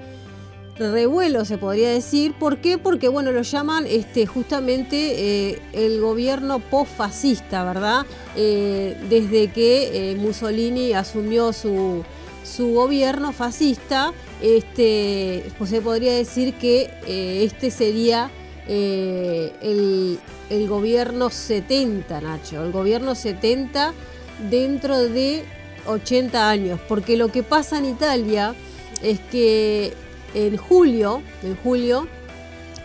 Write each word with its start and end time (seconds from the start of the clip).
revuelo, 0.80 1.46
se 1.46 1.58
podría 1.58 1.90
decir. 1.90 2.34
¿Por 2.34 2.58
qué? 2.58 2.78
Porque, 2.78 3.08
bueno, 3.08 3.32
lo 3.32 3.42
llaman 3.42 3.86
este, 3.88 4.26
justamente 4.26 5.50
eh, 5.52 5.62
el 5.74 6.00
gobierno 6.00 6.60
post-fascista, 6.60 7.64
¿verdad? 7.64 8.06
Eh, 8.36 8.98
desde 9.10 9.52
que 9.52 10.12
eh, 10.12 10.16
Mussolini 10.16 10.94
asumió 10.94 11.54
su, 11.54 12.04
su 12.44 12.74
gobierno 12.74 13.34
fascista, 13.34 14.14
este, 14.42 15.44
pues 15.58 15.70
se 15.70 15.82
podría 15.82 16.14
decir 16.14 16.54
que 16.56 16.90
este 17.44 17.72
sería 17.72 18.32
el, 18.68 20.20
el 20.50 20.68
gobierno 20.68 21.30
70, 21.30 22.22
Nacho, 22.22 22.64
el 22.64 22.72
gobierno 22.72 23.16
70 23.16 23.94
dentro 24.50 24.98
de 25.00 25.44
80 25.88 26.50
años, 26.50 26.80
porque 26.88 27.18
lo 27.18 27.30
que 27.30 27.44
pasa 27.44 27.80
en 27.80 27.86
Italia 27.86 28.54
es 29.02 29.20
que 29.32 29.94
en 30.34 30.58
julio, 30.58 31.22
en 31.44 31.56
julio, 31.58 32.08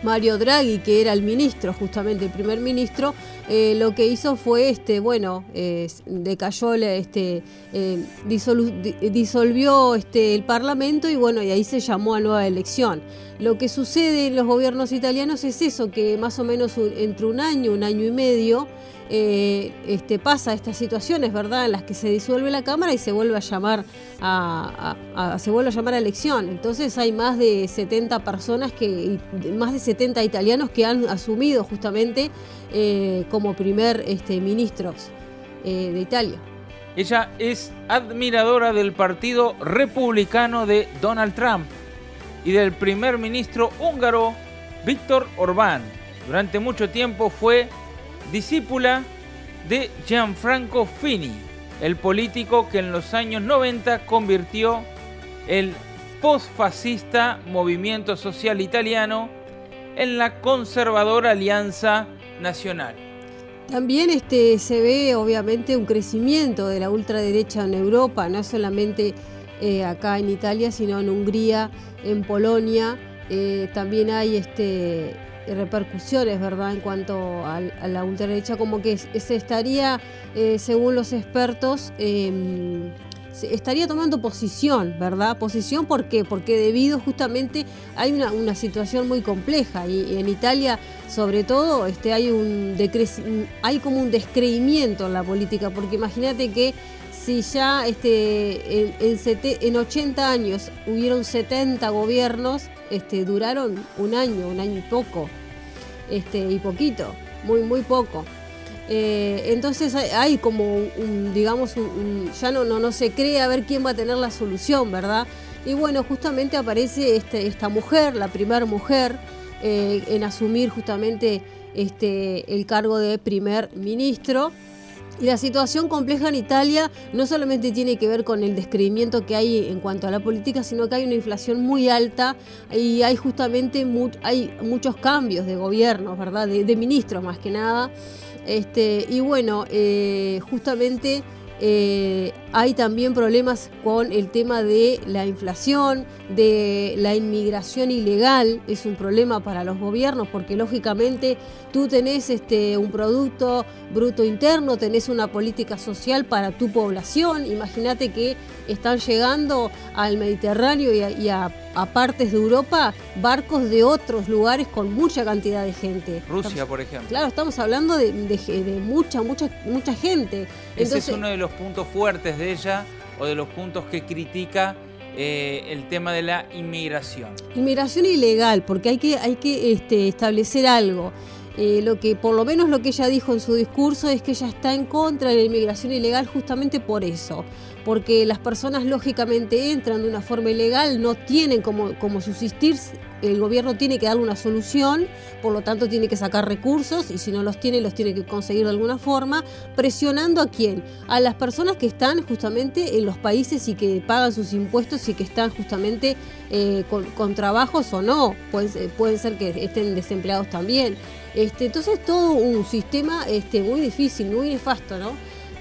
Mario 0.02 0.37
Draghi, 0.37 0.79
que 0.79 1.00
era 1.00 1.14
el 1.14 1.23
ministro, 1.23 1.73
justamente 1.73 2.26
el 2.26 2.31
primer 2.31 2.61
ministro, 2.61 3.14
eh, 3.49 3.75
lo 3.79 3.94
que 3.94 4.06
hizo 4.06 4.37
fue, 4.37 4.69
este, 4.69 5.00
bueno, 5.00 5.44
decayó, 6.05 6.75
este, 6.75 7.43
eh, 7.73 8.05
disolvió 8.26 9.94
este, 9.94 10.35
el 10.35 10.44
Parlamento 10.44 11.08
y 11.08 11.17
bueno, 11.17 11.43
y 11.43 11.50
ahí 11.50 11.64
se 11.64 11.81
llamó 11.81 12.14
a 12.14 12.20
nueva 12.20 12.46
elección. 12.46 13.02
Lo 13.38 13.56
que 13.56 13.69
sucede 13.69 14.26
en 14.26 14.37
los 14.37 14.46
gobiernos 14.46 14.93
italianos 14.93 15.43
es 15.43 15.62
eso, 15.62 15.91
que 15.91 16.19
más 16.19 16.38
o 16.38 16.44
menos 16.44 16.73
entre 16.76 17.26
un 17.26 17.41
año, 17.41 17.73
un 17.73 17.82
año 17.82 18.05
y 18.05 18.12
medio, 18.12 18.69
eh, 19.11 19.73
este, 19.87 20.19
pasa 20.19 20.55
estas 20.55 20.77
situaciones, 20.77 21.33
¿verdad? 21.33 21.67
En 21.67 21.73
las 21.73 21.83
que 21.83 21.93
se 21.93 22.09
disuelve 22.09 22.51
la 22.51 22.65
Cámara 22.65 22.93
y 22.93 22.99
se 22.99 23.12
vuelve 23.12 23.37
a 23.37 23.41
llamar 23.41 23.85
a, 24.21 24.97
se 25.39 25.51
vuelve 25.51 25.69
a 25.71 25.73
llamar 25.73 25.95
a 25.95 25.99
elección. 25.99 26.49
Entonces 26.49 26.97
hay 26.97 27.12
más 27.12 27.39
de 27.39 27.69
70 27.69 28.25
personas 28.25 28.73
que, 28.73 29.19
más 29.53 29.73
de 29.73 29.79
70 29.79 30.23
italianos 30.25 30.71
que 30.71 30.87
han 30.87 31.06
asumido 31.09 31.65
justamente 31.65 32.31
eh, 32.73 33.25
como 33.31 33.55
primer 33.55 34.03
este, 34.06 34.41
ministros 34.41 35.09
eh, 35.65 35.91
de 35.93 36.01
Italia. 36.01 36.39
Ella 36.97 37.31
es 37.39 37.73
admiradora 37.89 38.73
del 38.73 38.93
Partido 38.93 39.55
Republicano 39.61 40.65
de 40.65 40.89
Donald 41.03 41.35
Trump 41.35 41.67
y 42.45 42.53
del 42.53 42.73
primer 42.73 43.19
ministro 43.19 43.71
húngaro 43.81 44.35
Víctor 44.87 45.27
Orbán. 45.37 45.83
Durante 46.27 46.59
mucho 46.59 46.89
tiempo 46.89 47.31
fue 47.31 47.69
discípula 48.32 49.03
de 49.69 49.91
Gianfranco 50.06 50.87
Fini, 50.87 51.32
el 51.81 51.97
político 51.97 52.69
que 52.69 52.79
en 52.79 52.93
los 52.93 53.15
años 53.15 53.43
90 53.43 54.06
convirtió 54.06 54.82
el 55.47 55.73
postfascista 56.21 57.41
movimiento 57.47 58.17
social 58.17 58.61
italiano 58.61 59.29
en 59.97 60.19
la 60.19 60.41
conservadora 60.41 61.32
Alianza 61.32 62.06
Nacional. 62.41 62.94
También 63.69 64.11
este, 64.11 64.59
se 64.59 64.81
ve 64.81 65.15
obviamente 65.15 65.77
un 65.77 65.87
crecimiento 65.87 66.69
de 66.69 66.81
la 66.81 66.91
ultraderecha 66.91 67.65
en 67.65 67.75
Europa, 67.75 68.29
no 68.29 68.43
solamente 68.43 69.15
eh, 69.61 69.85
acá 69.85 70.19
en 70.19 70.29
Italia, 70.29 70.70
sino 70.70 71.00
en 71.00 71.09
Hungría, 71.09 71.70
en 72.03 72.23
Polonia. 72.23 72.99
Eh, 73.31 73.70
también 73.73 74.11
hay 74.11 74.37
este, 74.37 75.17
repercusiones, 75.46 76.41
¿verdad? 76.41 76.73
En 76.73 76.81
cuanto 76.81 77.44
a, 77.44 77.61
la 77.61 78.05
ultraderecha, 78.05 78.56
como 78.56 78.81
que 78.81 78.96
se 78.96 79.35
estaría, 79.35 80.00
eh, 80.35 80.58
según 80.58 80.94
los 80.94 81.12
expertos, 81.12 81.93
em, 81.99 82.91
se 83.35 83.52
estaría 83.52 83.88
tomando 83.88 84.20
posición, 84.20 84.94
¿verdad? 84.99 85.37
Posición, 85.38 85.87
¿por 85.87 86.05
qué? 86.05 86.25
Porque 86.25 86.56
debido 86.56 87.00
justamente 87.00 87.67
hay 87.96 88.12
una, 88.12 88.55
situación 88.55 89.08
muy 89.08 89.23
compleja 89.23 89.88
y, 89.88 90.19
en 90.19 90.29
Italia, 90.29 90.79
sobre 91.08 91.43
todo, 91.43 91.87
este, 91.87 92.12
hay, 92.12 92.31
un 92.31 92.76
hay 93.62 93.79
como 93.81 93.99
un 93.99 94.12
descreimiento 94.12 95.06
en 95.06 95.12
la 95.12 95.25
política, 95.25 95.70
porque 95.70 95.96
imagínate 95.96 96.52
que 96.52 96.75
si 97.25 97.41
ya 97.41 97.87
este, 97.87 98.82
en, 98.82 99.19
en 99.61 99.76
80 99.76 100.31
años 100.31 100.71
hubieron 100.87 101.25
70 101.25 101.88
gobiernos, 101.88 102.65
este, 102.91 103.25
duraron 103.25 103.82
un 103.97 104.15
año, 104.15 104.49
un 104.49 104.61
año 104.61 104.79
y 104.79 104.82
poco, 104.82 105.31
este, 106.11 106.38
y 106.50 106.59
poquito, 106.59 107.15
muy, 107.44 107.62
muy 107.62 107.81
poco. 107.81 108.25
Eh, 108.88 109.53
entonces 109.55 109.94
hay, 109.94 110.37
como 110.37 110.76
un, 110.76 111.32
digamos, 111.32 111.75
ya 112.38 112.50
no, 112.50 112.65
no, 112.65 112.79
no 112.79 112.93
se 112.93 113.12
cree 113.12 113.41
a 113.41 113.49
ver 113.49 113.65
quién 113.65 113.85
va 113.85 113.91
a 113.91 113.94
tener 113.94 114.19
la 114.19 114.31
solución, 114.31 114.93
¿verdad? 114.93 115.27
Y 115.65 115.73
bueno, 115.73 116.05
justamente 116.05 116.59
aparece 116.59 117.17
este, 117.17 117.46
esta 117.46 117.70
mujer, 117.70 118.17
la 118.17 118.29
primera 118.29 118.67
mujer, 118.67 119.17
eh, 119.63 120.05
en 120.08 120.25
asumir 120.25 120.69
justamente 120.69 121.41
este, 121.75 122.55
el 122.55 122.67
cargo 122.67 122.99
de 122.99 123.17
primer 123.17 123.70
ministro. 123.75 124.53
Y 125.21 125.27
la 125.27 125.37
situación 125.37 125.89
compleja 125.89 126.29
en 126.29 126.35
Italia 126.35 126.91
no 127.13 127.27
solamente 127.27 127.71
tiene 127.71 127.97
que 127.97 128.09
ver 128.09 128.25
con 128.25 128.43
el 128.43 128.56
descreimiento 128.56 129.25
que 129.25 129.37
hay 129.37 129.69
en 129.69 129.81
cuanto 129.81 130.09
a 130.09 130.11
la 130.11 130.21
política, 130.21 130.63
sino 130.63 130.89
que 130.89 130.97
hay 130.97 131.05
una 131.05 131.15
inflación 131.15 131.63
muy 131.63 131.89
alta 131.89 132.37
y 132.73 133.03
hay 133.03 133.17
justamente 133.17 133.87
hay 134.23 134.56
muchos 134.63 134.97
cambios 134.97 135.47
de 135.47 135.56
gobierno, 135.56 136.17
¿verdad? 136.17 136.49
De, 136.49 136.75
ministros 136.75 137.23
más 137.23 137.39
que 137.39 137.51
nada. 137.51 137.91
Este, 138.47 139.06
y 139.09 139.21
bueno, 139.21 139.65
eh, 139.71 140.41
justamente 140.51 141.23
eh, 141.61 142.32
hay 142.53 142.75
también 142.75 143.15
problemas 143.15 143.70
con 143.84 144.13
el 144.13 144.31
tema 144.31 144.63
de 144.63 145.01
la 145.06 145.27
inflación, 145.27 146.05
de 146.34 146.94
la 146.99 147.15
inmigración 147.15 147.91
ilegal, 147.91 148.61
es 148.67 148.87
un 148.87 148.96
problema 148.96 149.41
para 149.41 149.63
los 149.65 149.79
gobiernos 149.79 150.29
porque 150.29 150.56
lógicamente 150.56 151.37
tú 151.73 151.87
tenés 151.87 152.31
este, 152.31 152.77
un 152.77 152.91
producto 152.91 153.65
bruto 153.93 154.25
interno, 154.25 154.77
tenés 154.77 155.08
una 155.08 155.29
política 155.29 155.79
social 155.79 156.25
para 156.25 156.51
tu 156.56 156.70
población, 156.70 157.46
imagínate 157.46 158.13
que 158.13 158.37
están 158.69 158.99
llegando 158.99 159.71
al 159.94 160.17
Mediterráneo 160.17 160.93
y 160.93 161.29
a, 161.29 161.53
partes 161.93 162.31
de 162.31 162.39
Europa 162.39 162.94
barcos 163.21 163.69
de 163.69 163.83
otros 163.83 164.29
lugares 164.29 164.69
con 164.69 164.93
mucha 164.93 165.25
cantidad 165.25 165.65
de 165.65 165.73
gente. 165.73 166.23
Rusia, 166.29 166.67
por 166.67 166.81
ejemplo. 166.81 167.09
Claro, 167.09 167.27
estamos 167.27 167.59
hablando 167.59 167.97
de, 167.97 168.13
mucha, 168.81 169.23
mucha, 169.23 169.51
mucha 169.65 169.94
gente. 169.94 170.47
Ese 170.77 170.99
es 170.99 171.09
uno 171.09 171.29
de 171.29 171.37
los 171.37 171.51
puntos 171.53 171.87
fuertes 171.89 172.39
de 172.39 172.53
ella 172.53 172.85
o 173.19 173.27
de 173.27 173.35
los 173.35 173.49
puntos 173.49 173.85
que 173.87 174.05
critica 174.05 174.77
eh, 175.17 175.67
el 175.69 175.89
tema 175.89 176.13
de 176.13 176.23
la 176.23 176.47
inmigración. 176.53 177.31
Inmigración 177.55 178.05
ilegal, 178.05 178.65
porque 178.65 178.89
hay 178.89 178.99
que, 178.99 179.17
hay 179.17 179.37
que 179.37 179.73
este, 179.73 180.09
establecer 180.09 180.67
algo. 180.67 181.13
Eh, 181.56 181.82
lo 181.82 182.01
que, 182.01 182.17
por 182.17 182.34
lo 182.34 182.44
menos 182.44 182.69
lo 182.69 182.82
que 182.82 182.89
ella 182.89 183.06
dijo 183.06 183.32
en 183.32 183.39
su 183.39 183.55
discurso 183.55 184.08
es 184.08 184.23
que 184.23 184.32
ella 184.32 184.49
está 184.49 184.75
en 184.75 184.87
contra 184.87 185.31
de 185.31 185.37
la 185.37 185.43
inmigración 185.43 185.93
ilegal 185.93 186.27
justamente 186.27 186.81
por 186.81 187.05
eso, 187.05 187.44
porque 187.84 188.27
las 188.27 188.41
personas 188.41 188.84
lógicamente 188.84 189.70
entran 189.70 190.03
de 190.03 190.08
una 190.08 190.20
forma 190.20 190.51
ilegal, 190.51 191.01
no 191.01 191.15
tienen 191.15 191.63
como, 191.63 191.96
como 192.01 192.20
subsistir, 192.20 192.77
el 193.23 193.39
gobierno 193.39 193.77
tiene 193.77 194.01
que 194.01 194.06
darle 194.06 194.23
una 194.23 194.34
solución, 194.34 195.06
por 195.43 195.53
lo 195.53 195.63
tanto 195.63 195.89
tiene 195.89 196.08
que 196.08 196.17
sacar 196.17 196.46
recursos 196.49 197.11
y 197.13 197.19
si 197.19 197.31
no 197.31 197.44
los 197.44 197.61
tiene, 197.61 197.81
los 197.81 197.94
tiene 197.94 198.15
que 198.15 198.25
conseguir 198.25 198.65
de 198.65 198.70
alguna 198.70 198.99
forma, 198.99 199.44
presionando 199.77 200.43
a 200.43 200.49
quién? 200.49 200.82
A 201.06 201.20
las 201.20 201.34
personas 201.34 201.77
que 201.77 201.87
están 201.87 202.27
justamente 202.27 202.99
en 202.99 203.06
los 203.06 203.17
países 203.17 203.69
y 203.69 203.75
que 203.75 204.03
pagan 204.05 204.32
sus 204.32 204.53
impuestos 204.53 205.08
y 205.08 205.15
que 205.15 205.23
están 205.23 205.51
justamente 205.51 206.17
eh, 206.51 206.84
con, 206.91 207.34
trabajos 207.34 207.93
o 207.93 208.03
no, 208.03 208.34
pueden, 208.51 208.91
pueden 208.91 209.19
ser 209.19 209.39
que 209.39 209.65
estén 209.65 209.94
desempleados 209.94 210.51
también. 210.51 210.96
Este, 211.34 211.67
entonces 211.67 212.05
todo 212.05 212.32
un 212.32 212.64
sistema 212.64 213.24
este, 213.29 213.62
muy 213.62 213.81
difícil, 213.81 214.31
muy 214.31 214.50
nefasto, 214.50 214.98
¿no? 214.98 215.12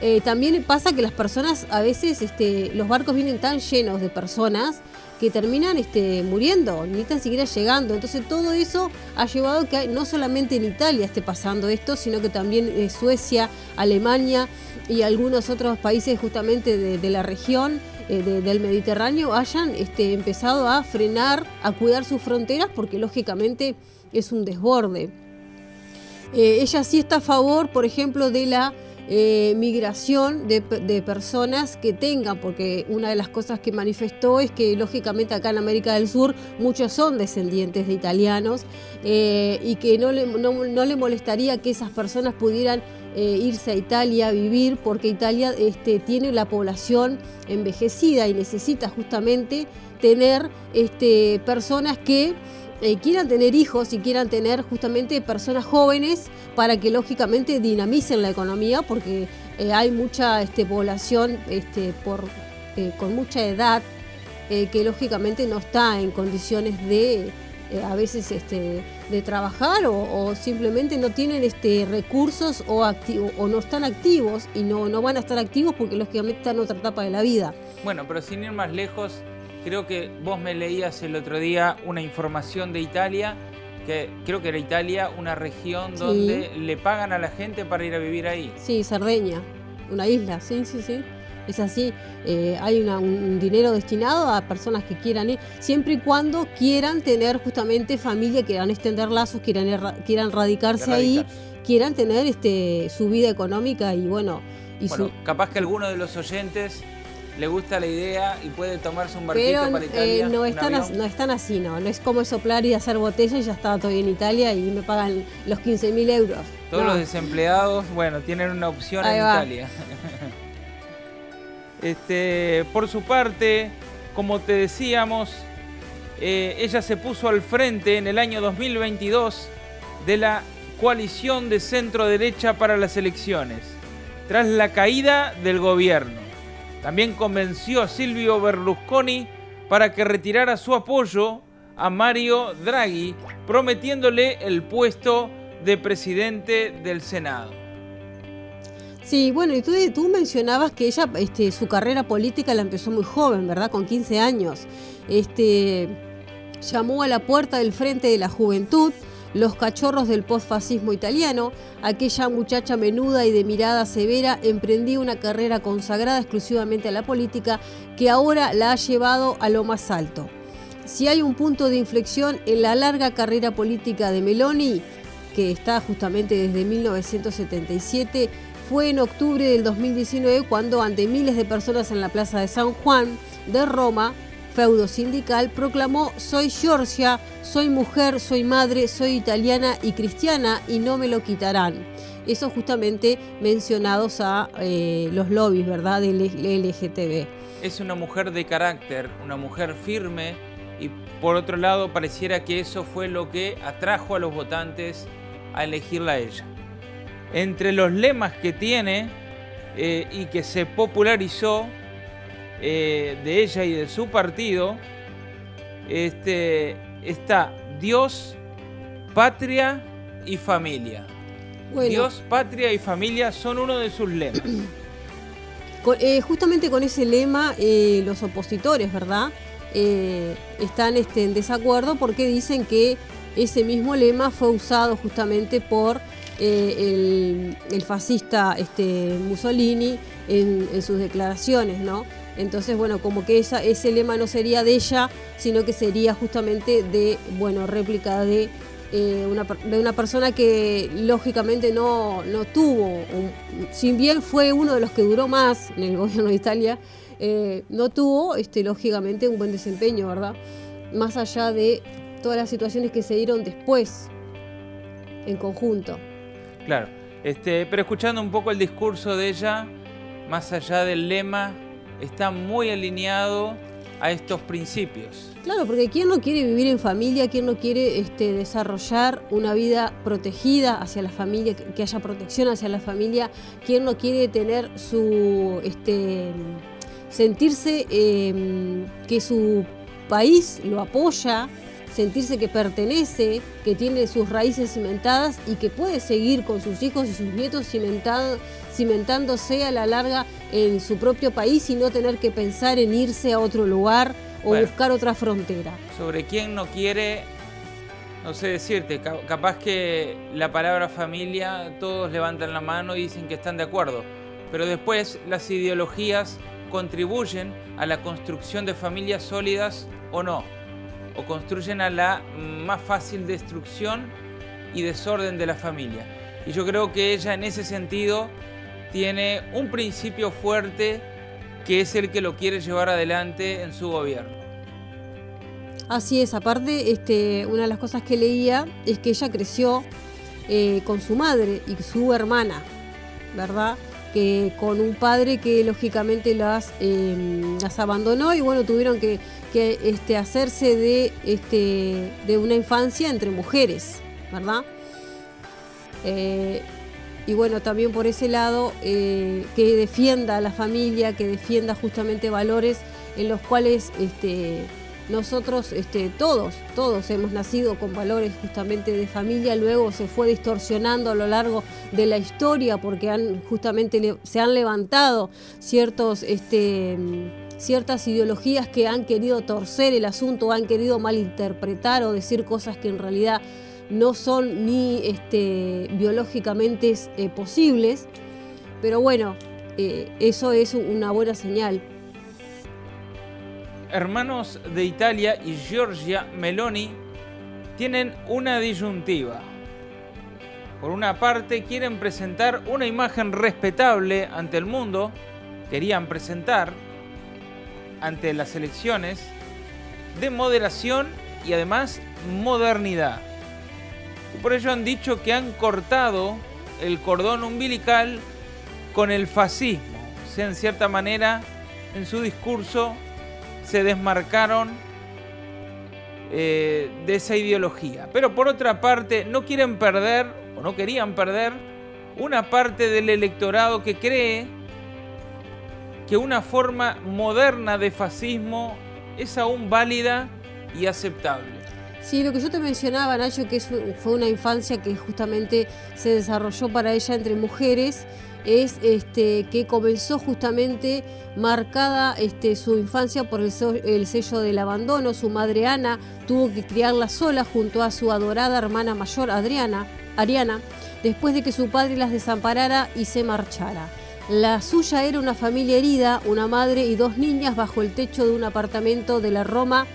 Eh, 0.06 0.20
también 0.20 0.62
pasa 0.64 0.92
que 0.92 1.02
las 1.02 1.14
personas, 1.14 1.66
a 1.70 1.82
veces, 1.82 2.22
este, 2.22 2.72
los 2.76 2.90
barcos 2.90 3.16
vienen 3.16 3.40
tan 3.40 3.60
llenos 3.60 4.02
de 4.02 4.10
personas 4.10 4.82
que 5.18 5.32
terminan 5.32 5.78
este, 5.78 6.24
muriendo, 6.24 6.86
ni 6.86 7.04
tan 7.04 7.22
siquiera 7.22 7.46
llegando. 7.46 7.94
Entonces 7.94 8.28
todo 8.28 8.52
eso 8.52 8.92
ha 9.16 9.26
llevado 9.28 9.62
a 9.62 9.66
que 9.66 9.88
no 9.88 10.04
solamente 10.04 10.58
en 10.58 10.66
Italia 10.66 11.06
esté 11.06 11.22
pasando 11.22 11.70
esto, 11.70 11.96
sino 11.96 12.22
que 12.22 12.28
también 12.28 12.68
en 12.68 12.90
Suecia, 12.90 13.50
Alemania 13.78 14.50
y 14.90 15.04
algunos 15.04 15.50
otros 15.50 15.78
países 15.78 16.20
justamente 16.20 16.78
de, 16.78 17.10
la 17.10 17.24
región 17.24 17.80
eh, 18.10 18.22
del 18.22 18.60
Mediterráneo 18.60 19.34
hayan 19.34 19.74
empezado 19.98 20.68
a 20.68 20.84
frenar, 20.84 21.46
a 21.64 21.72
cuidar 21.72 22.04
sus 22.04 22.22
fronteras, 22.22 22.68
porque 22.76 23.00
lógicamente 23.00 23.76
es 24.12 24.34
un 24.34 24.44
desborde. 24.44 25.23
Eh, 26.34 26.60
ella 26.62 26.84
sí 26.84 27.00
está 27.00 27.18
a 27.18 27.22
favor, 27.22 27.70
por 27.70 27.86
ejemplo, 27.86 28.32
de 28.32 28.46
la 28.48 28.74
eh, 29.08 29.54
migración 29.58 30.48
de, 30.48 30.62
personas 31.06 31.78
que 31.78 31.94
tengan, 31.94 32.40
porque 32.40 32.86
una 32.90 33.10
de 33.10 33.16
las 33.16 33.28
cosas 33.28 33.60
que 33.60 33.72
manifestó 33.72 34.40
es 34.40 34.50
que 34.50 34.76
lógicamente 34.76 35.34
acá 35.34 35.50
en 35.50 35.58
América 35.58 35.94
del 35.94 36.08
Sur 36.08 36.34
muchos 36.58 36.94
son 36.94 37.18
descendientes 37.18 37.86
de 37.86 37.94
italianos 37.94 38.64
eh, 39.04 39.60
y 39.62 39.76
que 39.76 39.98
no 39.98 40.12
le, 40.12 40.26
no, 40.26 40.86
le, 40.86 40.96
molestaría 40.96 41.62
que 41.62 41.72
esas 41.72 41.92
personas 41.92 42.34
pudieran 42.34 42.82
irse 43.16 43.70
a 43.70 43.76
Italia 43.76 44.30
a 44.30 44.32
vivir, 44.32 44.78
porque 44.78 45.08
Italia 45.08 45.54
este, 45.56 46.00
tiene 46.00 46.32
la 46.32 46.46
población 46.46 47.20
envejecida 47.48 48.28
y 48.28 48.34
necesita 48.34 48.90
justamente 48.90 49.68
tener 50.02 50.50
este, 50.74 51.40
personas 51.46 52.00
que 52.00 52.34
eh, 52.84 52.98
quieran 52.98 53.30
tener 53.30 53.56
hijos 53.56 53.94
y 53.94 54.00
quieran 54.00 54.28
tener 54.28 54.62
justamente 54.62 55.22
personas 55.22 55.64
jóvenes 55.64 56.26
para 56.54 56.76
que 56.78 56.92
lógicamente 56.92 57.62
dinamicen 57.62 58.22
la 58.22 58.30
economía 58.30 58.82
porque 58.82 59.30
eh, 59.58 59.72
hay 59.72 59.90
mucha 59.90 60.42
este, 60.42 60.66
población 60.66 61.40
este, 61.50 61.94
por, 62.04 62.26
eh, 62.76 62.92
con 62.98 63.16
mucha 63.16 63.42
edad 63.46 63.82
que 64.50 64.84
lógicamente 64.84 65.48
no 65.48 65.58
está 65.58 66.00
en 66.00 66.12
condiciones 66.12 66.78
de 66.88 67.32
a 67.90 67.96
veces 67.96 68.32
este, 68.32 68.84
de 69.10 69.22
trabajar 69.24 69.86
o, 69.88 70.36
simplemente 70.36 70.96
no 70.98 71.10
tienen 71.10 71.44
este, 71.44 71.88
recursos 71.90 72.64
o, 72.68 72.84
o 73.38 73.48
no 73.48 73.58
están 73.58 73.84
activos 73.84 74.48
y 74.54 74.62
no, 74.62 74.90
no 74.90 75.02
van 75.02 75.18
a 75.18 75.22
estar 75.22 75.40
activos 75.40 75.74
porque 75.76 75.96
lógicamente 75.96 76.40
están 76.40 76.58
en 76.58 76.62
otra 76.62 76.78
etapa 76.78 77.04
de 77.04 77.10
la 77.10 77.24
vida. 77.24 77.56
Bueno, 77.84 78.06
pero 78.08 78.22
sin 78.22 78.44
ir 78.44 78.52
más 78.52 78.72
lejos, 78.72 79.24
Creo 79.64 79.88
que 79.88 80.12
vos 80.24 80.40
me 80.40 80.54
leías 80.54 81.02
el 81.04 81.16
otro 81.16 81.40
día 81.40 81.78
una 81.86 82.02
información 82.02 82.74
de 82.74 82.82
Italia, 82.82 83.36
que 83.86 84.10
creo 84.26 84.42
que 84.42 84.50
era 84.50 84.58
Italia, 84.58 85.10
una 85.18 85.36
región 85.36 85.96
donde 85.96 86.52
le 86.58 86.76
pagan 86.76 87.14
a 87.14 87.18
la 87.18 87.30
gente 87.30 87.64
para 87.64 87.86
ir 87.86 87.96
a 87.96 88.00
vivir 88.00 88.28
ahí. 88.28 88.52
Sí, 88.58 88.84
Cerdeña, 88.84 89.42
una 89.90 90.08
isla, 90.08 90.42
sí, 90.42 90.66
sí, 90.66 90.82
sí. 90.82 91.02
Es 91.48 91.60
así, 91.60 91.94
eh, 92.26 92.58
hay 92.62 92.82
un 92.82 93.38
dinero 93.40 93.72
destinado 93.74 94.30
a 94.30 94.42
personas 94.42 94.84
que 94.86 94.98
quieran 94.98 95.30
ir, 95.30 95.40
siempre 95.60 95.94
y 95.94 95.98
cuando 95.98 96.48
quieran 96.58 97.02
tener 97.02 97.38
justamente 97.38 97.98
familia, 97.98 98.44
quieran 98.44 98.70
extender 98.70 99.10
lazos, 99.10 99.42
quieran, 99.42 99.96
quieran 100.06 100.32
radicarse 100.32 100.94
ahí, 100.94 101.26
quieran 101.66 101.96
tener 101.96 102.28
este, 102.28 102.90
su 102.90 103.10
vida 103.10 103.30
económica 103.30 103.94
y 103.94 104.08
bueno... 104.08 104.42
Y 104.80 104.88
bueno, 104.88 105.12
capaz 105.24 105.50
que 105.50 105.60
alguno 105.60 105.88
de 105.88 105.96
los 105.96 106.18
oyentes 106.18 106.84
le 107.40 107.48
gusta 107.48 107.80
la 107.80 107.88
idea 107.88 108.38
y 108.44 108.50
puede 108.50 108.78
tomarse 108.78 109.18
un 109.18 109.28
barquito 109.28 109.72
para 109.72 109.86
Italia. 109.86 110.26
Eh, 110.26 110.30
no, 110.30 110.44
así, 110.44 110.94
no 110.94 111.04
es 111.04 111.20
así, 111.20 111.60
no. 111.60 111.80
No 111.80 111.90
es 111.90 112.00
como 112.00 112.24
soplar 112.26 112.66
y 112.66 112.74
hacer 112.74 112.98
botella 112.98 113.38
y 113.40 113.42
ya 113.42 113.54
estaba 113.54 113.78
todo 113.80 113.92
en 113.92 114.08
Italia 114.08 114.54
y 114.54 114.62
me 114.62 114.84
pagan 114.84 115.26
los 115.48 115.60
15 115.60 115.92
mil 115.92 116.10
euros. 116.10 116.40
Todos 116.70 116.86
los 116.86 116.98
desempleados, 116.98 117.86
bueno, 117.94 118.20
tienen 118.20 118.52
una 118.52 118.70
opción 118.70 119.06
en 119.06 119.16
Italia. 119.16 119.68
este, 121.82 122.66
por 122.72 122.88
su 122.88 123.02
parte, 123.02 123.72
como 124.16 124.40
te 124.40 124.54
decíamos, 124.54 125.32
eh, 126.22 126.56
ella 126.60 126.82
se 126.82 126.98
puso 126.98 127.30
al 127.30 127.42
frente 127.42 127.98
en 127.98 128.08
el 128.08 128.20
año 128.20 128.42
2022 128.42 129.50
de 130.06 130.18
la 130.18 130.44
coalición 130.80 131.50
de 131.50 131.60
centro 131.60 132.06
derecha 132.06 132.54
para 132.54 132.78
las 132.78 132.96
elecciones, 132.98 133.60
tras 134.28 134.48
la 134.48 134.70
caída 134.70 135.34
del 135.44 135.60
gobierno. 135.60 136.23
También 136.84 137.14
convenció 137.14 137.82
a 137.82 137.88
Silvio 137.88 138.42
Berlusconi 138.42 139.28
para 139.70 139.94
que 139.94 140.04
retirara 140.04 140.58
su 140.58 140.76
apoyo 140.76 141.42
a 141.78 141.90
Mario 141.90 142.54
Draghi, 142.66 143.16
prometiéndole 143.48 144.38
el 144.46 144.62
puesto 144.64 145.30
de 145.64 145.78
presidente 145.78 146.72
del 146.84 147.02
Senado. 147.02 147.52
Sí, 149.04 149.32
bueno, 149.32 149.54
y 149.56 149.62
tú, 149.62 150.08
mencionabas 150.10 150.72
que 150.72 150.88
ella, 150.88 151.10
este, 151.16 151.52
su 151.52 151.68
carrera 151.68 152.04
política 152.04 152.54
la 152.54 152.62
empezó 152.62 152.92
muy 152.92 153.04
joven, 153.04 153.48
¿verdad? 153.48 153.72
Con 153.72 153.86
15 153.86 154.20
años. 154.20 154.62
Este, 155.10 155.90
llamó 156.62 157.04
a 157.04 157.08
la 157.08 157.20
puerta 157.20 157.58
del 157.58 157.74
Frente 157.74 158.08
de 158.08 158.18
la 158.18 158.30
Juventud, 158.30 158.94
los 159.34 159.56
cachorros 159.56 160.08
del 160.08 160.24
postfascismo 160.24 160.94
italiano, 160.94 161.52
aquella 161.82 162.30
muchacha 162.30 162.78
menuda 162.78 163.26
y 163.26 163.32
de 163.32 163.44
mirada 163.44 163.86
severa 163.86 164.40
emprendía 164.44 165.00
una 165.00 165.20
carrera 165.20 165.60
consagrada 165.60 166.20
exclusivamente 166.20 166.90
a 166.90 166.92
la 166.92 167.04
política 167.04 167.60
que 167.98 168.10
ahora 168.10 168.54
la 168.54 168.72
ha 168.72 168.76
llevado 168.76 169.38
a 169.40 169.50
lo 169.50 169.64
más 169.64 169.92
alto. 169.92 170.30
Si 170.86 171.08
hay 171.08 171.22
un 171.22 171.34
punto 171.34 171.70
de 171.70 171.78
inflexión 171.78 172.40
en 172.46 172.62
la 172.62 172.76
larga 172.76 173.14
carrera 173.14 173.52
política 173.52 174.12
de 174.12 174.22
Meloni, 174.22 174.82
que 175.36 175.52
está 175.52 175.80
justamente 175.82 176.36
desde 176.36 176.66
1977, 176.66 178.30
fue 178.70 178.90
en 178.90 179.00
octubre 179.00 179.44
del 179.44 179.64
2019 179.64 180.48
cuando 180.48 180.82
ante 180.82 181.08
miles 181.08 181.36
de 181.36 181.46
personas 181.46 181.92
en 181.92 182.02
la 182.02 182.10
Plaza 182.10 182.40
de 182.40 182.48
San 182.48 182.74
Juan 182.74 183.18
de 183.52 183.66
Roma, 183.66 184.14
feudo 184.54 184.88
sindical, 184.88 185.50
proclamó 185.50 186.14
Soy 186.18 186.50
Georgia, 186.50 187.20
soy 187.42 187.70
mujer, 187.70 188.20
soy 188.20 188.44
madre, 188.44 188.88
soy 188.88 189.16
italiana 189.16 189.76
y 189.82 189.94
cristiana 189.94 190.62
y 190.68 190.80
no 190.80 190.98
me 190.98 191.08
lo 191.08 191.22
quitarán. 191.24 191.86
Eso 192.28 192.50
justamente 192.50 193.18
mencionados 193.42 194.22
a 194.22 194.50
eh, 194.60 195.10
los 195.12 195.30
lobbies, 195.30 195.68
¿verdad?, 195.68 196.02
del 196.02 196.20
LGTB. 196.22 197.28
Es 197.62 197.80
una 197.80 197.96
mujer 197.96 198.32
de 198.32 198.46
carácter, 198.46 199.10
una 199.24 199.36
mujer 199.36 199.74
firme 199.74 200.36
y 200.80 200.90
por 201.22 201.36
otro 201.36 201.58
lado 201.58 201.92
pareciera 201.92 202.44
que 202.44 202.60
eso 202.60 202.84
fue 202.84 203.08
lo 203.08 203.30
que 203.30 203.58
atrajo 203.64 204.16
a 204.16 204.20
los 204.20 204.34
votantes 204.34 205.08
a 205.54 205.64
elegirla 205.64 206.14
a 206.14 206.18
ella. 206.20 206.46
Entre 207.34 207.72
los 207.72 207.92
lemas 207.92 208.34
que 208.34 208.54
tiene 208.54 209.10
eh, 209.76 210.08
y 210.12 210.26
que 210.26 210.44
se 210.44 210.66
popularizó 210.66 211.66
eh, 212.66 213.18
de 213.26 213.44
ella 213.44 213.66
y 213.66 213.74
de 213.74 213.90
su 213.90 214.08
partido, 214.08 214.78
este, 215.90 216.78
está 217.04 217.54
Dios, 217.82 218.36
patria 219.14 219.84
y 220.26 220.38
familia. 220.38 221.06
Dios, 221.90 222.24
patria 222.30 222.72
y 222.72 222.78
familia 222.78 223.34
son 223.34 223.60
uno 223.60 223.78
de 223.80 223.90
sus 223.90 224.10
lemas. 224.10 224.42
Eh, 226.00 226.22
justamente 226.22 226.72
con 226.72 226.82
ese 226.82 227.04
lema 227.04 227.56
eh, 227.58 228.04
los 228.06 228.24
opositores, 228.24 228.94
¿verdad? 228.94 229.34
están 229.74 230.96
este, 230.96 231.26
en 231.26 231.34
desacuerdo 231.34 231.96
porque 231.96 232.26
dicen 232.26 232.64
que 232.64 232.96
ese 233.36 233.66
mismo 233.66 233.98
lema 233.98 234.32
fue 234.32 234.50
usado 234.50 234.96
justamente 234.96 235.60
por 235.60 236.00
el, 236.40 237.58
fascista 237.86 238.56
este, 238.58 239.18
Mussolini 239.28 240.00
en, 240.30 240.70
en, 240.74 240.82
sus 240.82 241.00
declaraciones, 241.00 241.80
¿no? 241.80 242.06
Entonces, 242.38 242.78
bueno, 242.78 243.00
como 243.00 243.26
que 243.26 243.40
esa, 243.40 243.64
ese 243.64 243.92
lema 243.92 244.18
no 244.18 244.28
sería 244.28 244.64
de 244.64 244.76
ella, 244.76 245.10
sino 245.38 245.66
que 245.66 245.74
sería 245.74 246.14
justamente 246.14 246.84
de, 246.84 247.18
bueno, 247.38 247.68
réplica 247.68 248.22
de, 248.26 248.50
eh, 248.92 249.28
una, 249.30 249.44
de 249.44 249.80
una 249.80 249.94
persona 249.94 250.32
que 250.32 250.90
lógicamente 250.96 251.72
no, 251.72 252.24
no 252.24 252.46
tuvo, 252.46 253.00
si 253.72 253.92
bien 253.92 254.22
fue 254.22 254.54
uno 254.54 254.76
de 254.76 254.82
los 254.82 254.92
que 254.92 255.02
duró 255.02 255.28
más 255.28 255.72
en 255.72 255.84
el 255.84 255.98
gobierno 255.98 256.26
de 256.26 256.36
Italia, 256.36 256.80
eh, 257.20 257.64
no 257.70 257.90
tuvo, 257.90 258.36
este, 258.36 258.64
lógicamente, 258.64 259.28
un 259.28 259.38
buen 259.38 259.52
desempeño, 259.52 260.08
¿verdad? 260.08 260.36
Más 260.94 261.18
allá 261.18 261.52
de 261.52 261.82
todas 262.22 262.38
las 262.38 262.50
situaciones 262.50 262.92
que 262.92 263.02
se 263.02 263.16
dieron 263.16 263.44
después, 263.44 264.10
en 265.26 265.38
conjunto. 265.38 265.98
Claro, 266.66 266.88
este, 267.24 267.66
pero 267.66 267.84
escuchando 267.84 268.22
un 268.22 268.30
poco 268.30 268.52
el 268.52 268.60
discurso 268.60 269.16
de 269.16 269.30
ella, 269.30 269.68
más 270.30 270.52
allá 270.54 270.84
del 270.84 271.08
lema, 271.08 271.54
está 272.04 272.32
muy 272.32 272.70
alineado 272.70 273.56
a 274.00 274.12
estos 274.12 274.42
principios. 274.42 275.32
Claro, 275.44 275.66
porque 275.66 275.90
¿quién 275.90 276.10
no 276.10 276.20
quiere 276.20 276.44
vivir 276.44 276.68
en 276.68 276.78
familia? 276.78 277.30
¿Quién 277.30 277.46
no 277.46 277.58
quiere 277.58 278.00
este, 278.00 278.34
desarrollar 278.34 279.26
una 279.32 279.54
vida 279.54 279.94
protegida 280.04 280.76
hacia 280.76 281.02
la 281.02 281.10
familia, 281.10 281.56
que 281.56 281.82
haya 281.82 282.00
protección 282.00 282.50
hacia 282.50 282.68
la 282.68 282.80
familia? 282.80 283.32
¿Quién 283.66 283.86
no 283.86 283.98
quiere 283.98 284.28
tener 284.28 284.70
su... 284.78 285.62
Este, 285.64 286.32
sentirse 287.10 287.86
em, 287.90 288.88
que 289.08 289.22
su 289.22 289.66
país 290.10 290.60
lo 290.66 290.82
apoya, 290.82 291.48
sentirse 291.94 292.38
que 292.38 292.50
pertenece, 292.50 293.42
que 293.64 293.76
tiene 293.76 294.08
sus 294.08 294.30
raíces 294.30 294.74
cimentadas 294.74 295.38
y 295.48 295.56
que 295.56 295.70
puede 295.70 296.00
seguir 296.00 296.44
con 296.44 296.60
sus 296.60 296.82
hijos 296.82 297.08
y 297.08 297.14
sus 297.14 297.28
nietos 297.28 297.68
cimentándose 298.74 299.64
a 299.64 299.72
la 299.72 299.86
larga 299.86 300.26
en 300.52 300.82
su 300.82 300.98
propio 300.98 301.32
país 301.32 301.70
y 301.70 301.76
no 301.76 301.92
tener 301.92 302.18
que 302.18 302.32
pensar 302.32 302.80
en 302.80 302.94
irse 302.94 303.34
a 303.34 303.40
otro 303.40 303.66
lugar 303.66 304.14
o 304.44 304.56
buscar 304.56 304.92
otra 304.92 305.14
frontera. 305.14 305.72
Sobre 305.98 306.26
quién 306.26 306.54
no 306.56 306.66
quiere, 306.66 307.24
no 308.24 308.34
sé 308.34 308.48
decirte, 308.48 309.00
capaz 309.00 309.58
que 309.58 310.18
la 310.34 310.52
palabra 310.52 310.90
familia 310.90 311.78
todos 311.80 312.12
levantan 312.12 312.54
la 312.54 312.62
mano 312.62 312.96
y 312.96 313.04
dicen 313.04 313.28
que 313.28 313.36
están 313.36 313.58
de 313.58 313.64
acuerdo, 313.64 314.04
pero 314.52 314.66
después 314.66 315.20
las 315.28 315.50
ideologías 315.50 316.40
contribuyen 316.70 317.54
a 317.78 317.86
la 317.86 318.02
construcción 318.02 318.66
de 318.66 318.74
familias 318.74 319.24
sólidas 319.24 319.88
o 320.12 320.24
no, 320.24 320.44
o 321.16 321.24
construyen 321.24 321.82
a 321.82 321.90
la 321.90 322.22
más 322.38 322.82
fácil 322.82 323.28
destrucción 323.28 324.12
y 324.74 324.82
desorden 324.82 325.38
de 325.38 325.46
la 325.46 325.56
familia. 325.56 326.06
Y 326.46 326.52
yo 326.52 326.66
creo 326.66 326.92
que 326.92 327.14
ella 327.14 327.34
en 327.34 327.44
ese 327.44 327.64
sentido 327.64 328.30
tiene 328.94 329.42
un 329.54 329.70
principio 329.70 330.32
fuerte 330.32 331.02
que 331.66 331.82
es 331.82 331.96
el 331.96 332.12
que 332.12 332.22
lo 332.22 332.38
quiere 332.38 332.62
llevar 332.62 332.88
adelante 332.90 333.64
en 333.64 333.74
su 333.74 333.90
gobierno. 333.90 334.32
Así 335.90 336.22
es, 336.22 336.34
aparte, 336.34 336.92
este, 336.92 337.46
una 337.46 337.64
de 337.64 337.68
las 337.68 337.80
cosas 337.80 338.04
que 338.04 338.16
leía 338.16 338.66
es 338.86 339.00
que 339.00 339.10
ella 339.10 339.30
creció 339.30 339.84
eh, 340.48 340.82
con 340.86 341.02
su 341.02 341.16
madre 341.16 341.62
y 341.68 341.82
su 341.82 342.14
hermana, 342.14 342.62
¿verdad? 343.36 343.76
que 344.14 344.54
con 344.60 344.80
un 344.80 344.94
padre 344.94 345.40
que 345.40 345.64
lógicamente 345.64 346.36
las, 346.36 346.72
em, 346.80 347.60
las 347.60 347.80
abandonó 347.80 348.34
y 348.36 348.42
bueno, 348.42 348.64
tuvieron 348.64 349.00
que, 349.00 349.20
este, 349.54 350.18
hacerse 350.18 350.76
de, 350.76 351.12
este, 351.26 352.12
de 352.28 352.38
una 352.38 352.54
infancia 352.54 353.10
entre 353.10 353.32
mujeres, 353.32 354.02
¿verdad? 354.32 354.64
Eh, 356.06 356.62
y 357.26 357.34
bueno, 357.34 357.62
también 357.62 357.92
por 357.92 358.08
ese 358.08 358.28
lado, 358.28 358.74
eh, 358.82 359.46
que 359.56 359.76
defienda 359.76 360.38
a 360.38 360.42
la 360.42 360.52
familia, 360.52 361.16
que 361.16 361.28
defienda 361.28 361.76
justamente 361.76 362.30
valores 362.30 362.80
en 363.16 363.30
los 363.30 363.40
cuales 363.42 363.92
este, 364.00 364.66
nosotros 365.10 365.72
este, 365.74 366.10
todos, 366.10 366.54
todos 366.76 367.10
hemos 367.10 367.32
nacido 367.32 367.78
con 367.78 367.94
valores 367.94 368.32
justamente 368.42 368.92
de 368.92 369.08
familia, 369.08 369.56
luego 369.56 369.92
se 369.92 370.08
fue 370.08 370.28
distorsionando 370.28 371.12
a 371.12 371.16
lo 371.16 371.28
largo 371.28 371.64
de 371.92 372.06
la 372.06 372.18
historia 372.18 372.78
porque 372.78 373.10
han, 373.10 373.42
justamente 373.44 374.18
se 374.24 374.40
han 374.40 374.54
levantado 374.54 375.30
ciertos, 375.60 376.24
este, 376.24 376.98
ciertas 377.58 378.08
ideologías 378.08 378.68
que 378.68 378.88
han 378.88 379.06
querido 379.06 379.42
torcer 379.42 379.94
el 379.94 380.06
asunto, 380.06 380.52
han 380.52 380.68
querido 380.68 381.00
malinterpretar 381.00 382.04
o 382.04 382.12
decir 382.12 382.46
cosas 382.46 382.78
que 382.78 382.90
en 382.90 383.00
realidad 383.00 383.42
no 383.90 384.14
son 384.14 384.66
ni 384.66 385.02
este, 385.04 385.90
biológicamente 385.94 386.94
eh, 387.18 387.30
posibles. 387.30 388.08
Pero 388.82 389.00
bueno, 389.02 389.36
eh, 389.78 390.12
eso 390.20 390.52
es 390.52 390.74
una 390.74 391.12
buena 391.12 391.36
señal 391.36 391.82
hermanos 393.94 394.60
de 394.74 394.84
Italia 394.84 395.38
y 395.46 395.56
Giorgia 395.56 396.26
Meloni 396.36 396.90
tienen 397.78 398.14
una 398.28 398.60
disyuntiva. 398.60 399.40
Por 400.82 400.90
una 400.90 401.20
parte, 401.20 401.64
quieren 401.64 402.00
presentar 402.00 402.62
una 402.66 402.88
imagen 402.88 403.32
respetable 403.32 404.26
ante 404.26 404.58
el 404.58 404.66
mundo, 404.66 405.12
querían 405.70 406.08
presentar 406.08 406.74
ante 408.02 408.34
las 408.34 408.56
elecciones 408.56 409.24
de 410.20 410.32
moderación 410.32 411.08
y 411.46 411.54
además 411.54 412.02
modernidad. 412.42 413.22
Y 414.34 414.38
por 414.38 414.54
ello 414.54 414.72
han 414.72 414.84
dicho 414.84 415.22
que 415.22 415.34
han 415.34 415.52
cortado 415.54 416.38
el 416.82 417.00
cordón 417.00 417.44
umbilical 417.44 418.20
con 418.94 419.12
el 419.12 419.28
fascismo. 419.28 419.98
O 420.28 420.36
sea, 420.36 420.48
en 420.48 420.56
cierta 420.56 420.88
manera, 420.88 421.42
en 421.96 422.06
su 422.06 422.22
discurso 422.22 422.96
se 423.64 423.84
desmarcaron 423.84 424.72
eh, 426.32 426.90
de 427.06 427.16
esa 427.16 427.36
ideología. 427.36 428.10
Pero 428.12 428.34
por 428.34 428.48
otra 428.48 428.82
parte, 428.82 429.26
no 429.26 429.46
quieren 429.46 429.78
perder, 429.78 430.28
o 430.58 430.62
no 430.62 430.76
querían 430.76 431.14
perder, 431.14 431.54
una 432.18 432.50
parte 432.50 432.90
del 432.90 433.10
electorado 433.10 433.84
que 433.84 433.96
cree 433.96 434.48
que 436.08 436.18
una 436.18 436.42
forma 436.42 436.98
moderna 437.06 437.78
de 437.78 437.92
fascismo 437.92 438.78
es 439.18 439.38
aún 439.38 439.70
válida 439.70 440.28
y 440.76 440.88
aceptable. 440.88 441.63
Sí, 442.04 442.22
lo 442.22 442.34
que 442.34 442.42
yo 442.42 442.52
te 442.52 442.60
mencionaba, 442.60 443.18
Nacho, 443.18 443.48
que 443.48 443.60
fue 443.60 444.14
una 444.14 444.28
infancia 444.28 444.82
que 444.82 444.96
justamente 444.96 445.68
se 445.96 446.10
desarrolló 446.10 446.68
para 446.68 446.94
ella 446.94 447.16
entre 447.16 447.36
mujeres 447.36 448.06
es 448.46 448.76
este, 448.82 449.48
que 449.50 449.66
comenzó 449.66 450.20
justamente 450.20 451.04
marcada 451.36 452.14
este, 452.18 452.56
su 452.56 452.78
infancia 452.78 453.24
por 453.24 453.40
el, 453.40 453.52
sello 453.52 454.40
del 454.40 454.60
abandono. 454.60 455.14
Su 455.14 455.30
madre 455.30 455.66
Ana 455.66 456.00
tuvo 456.28 456.54
que 456.54 456.64
criarla 456.64 457.08
sola 457.08 457.46
junto 457.46 457.82
a 457.82 457.92
su 457.92 458.12
adorada 458.12 458.58
hermana 458.58 458.96
mayor 458.96 459.32
Adriana, 459.32 459.88
Ariana, 460.18 460.60
después 461.04 461.34
de 461.34 461.42
que 461.42 461.52
su 461.52 461.70
padre 461.70 461.96
las 461.96 462.12
desamparara 462.12 462.90
y 462.96 463.06
se 463.06 463.24
marchara. 463.24 463.88
La 464.30 464.62
suya 464.62 465.04
era 465.04 465.20
una 465.20 465.34
familia 465.34 465.78
herida, 465.78 466.22
una 466.26 466.48
madre 466.48 466.86
y 466.86 466.96
dos 466.96 467.18
niñas 467.18 467.56
bajo 467.56 467.82
el 467.82 467.94
techo 467.94 468.26
de 468.26 468.32
un 468.32 468.44
apartamento 468.44 469.20
de 469.20 469.32
la 469.32 469.44
Roma, 469.44 469.86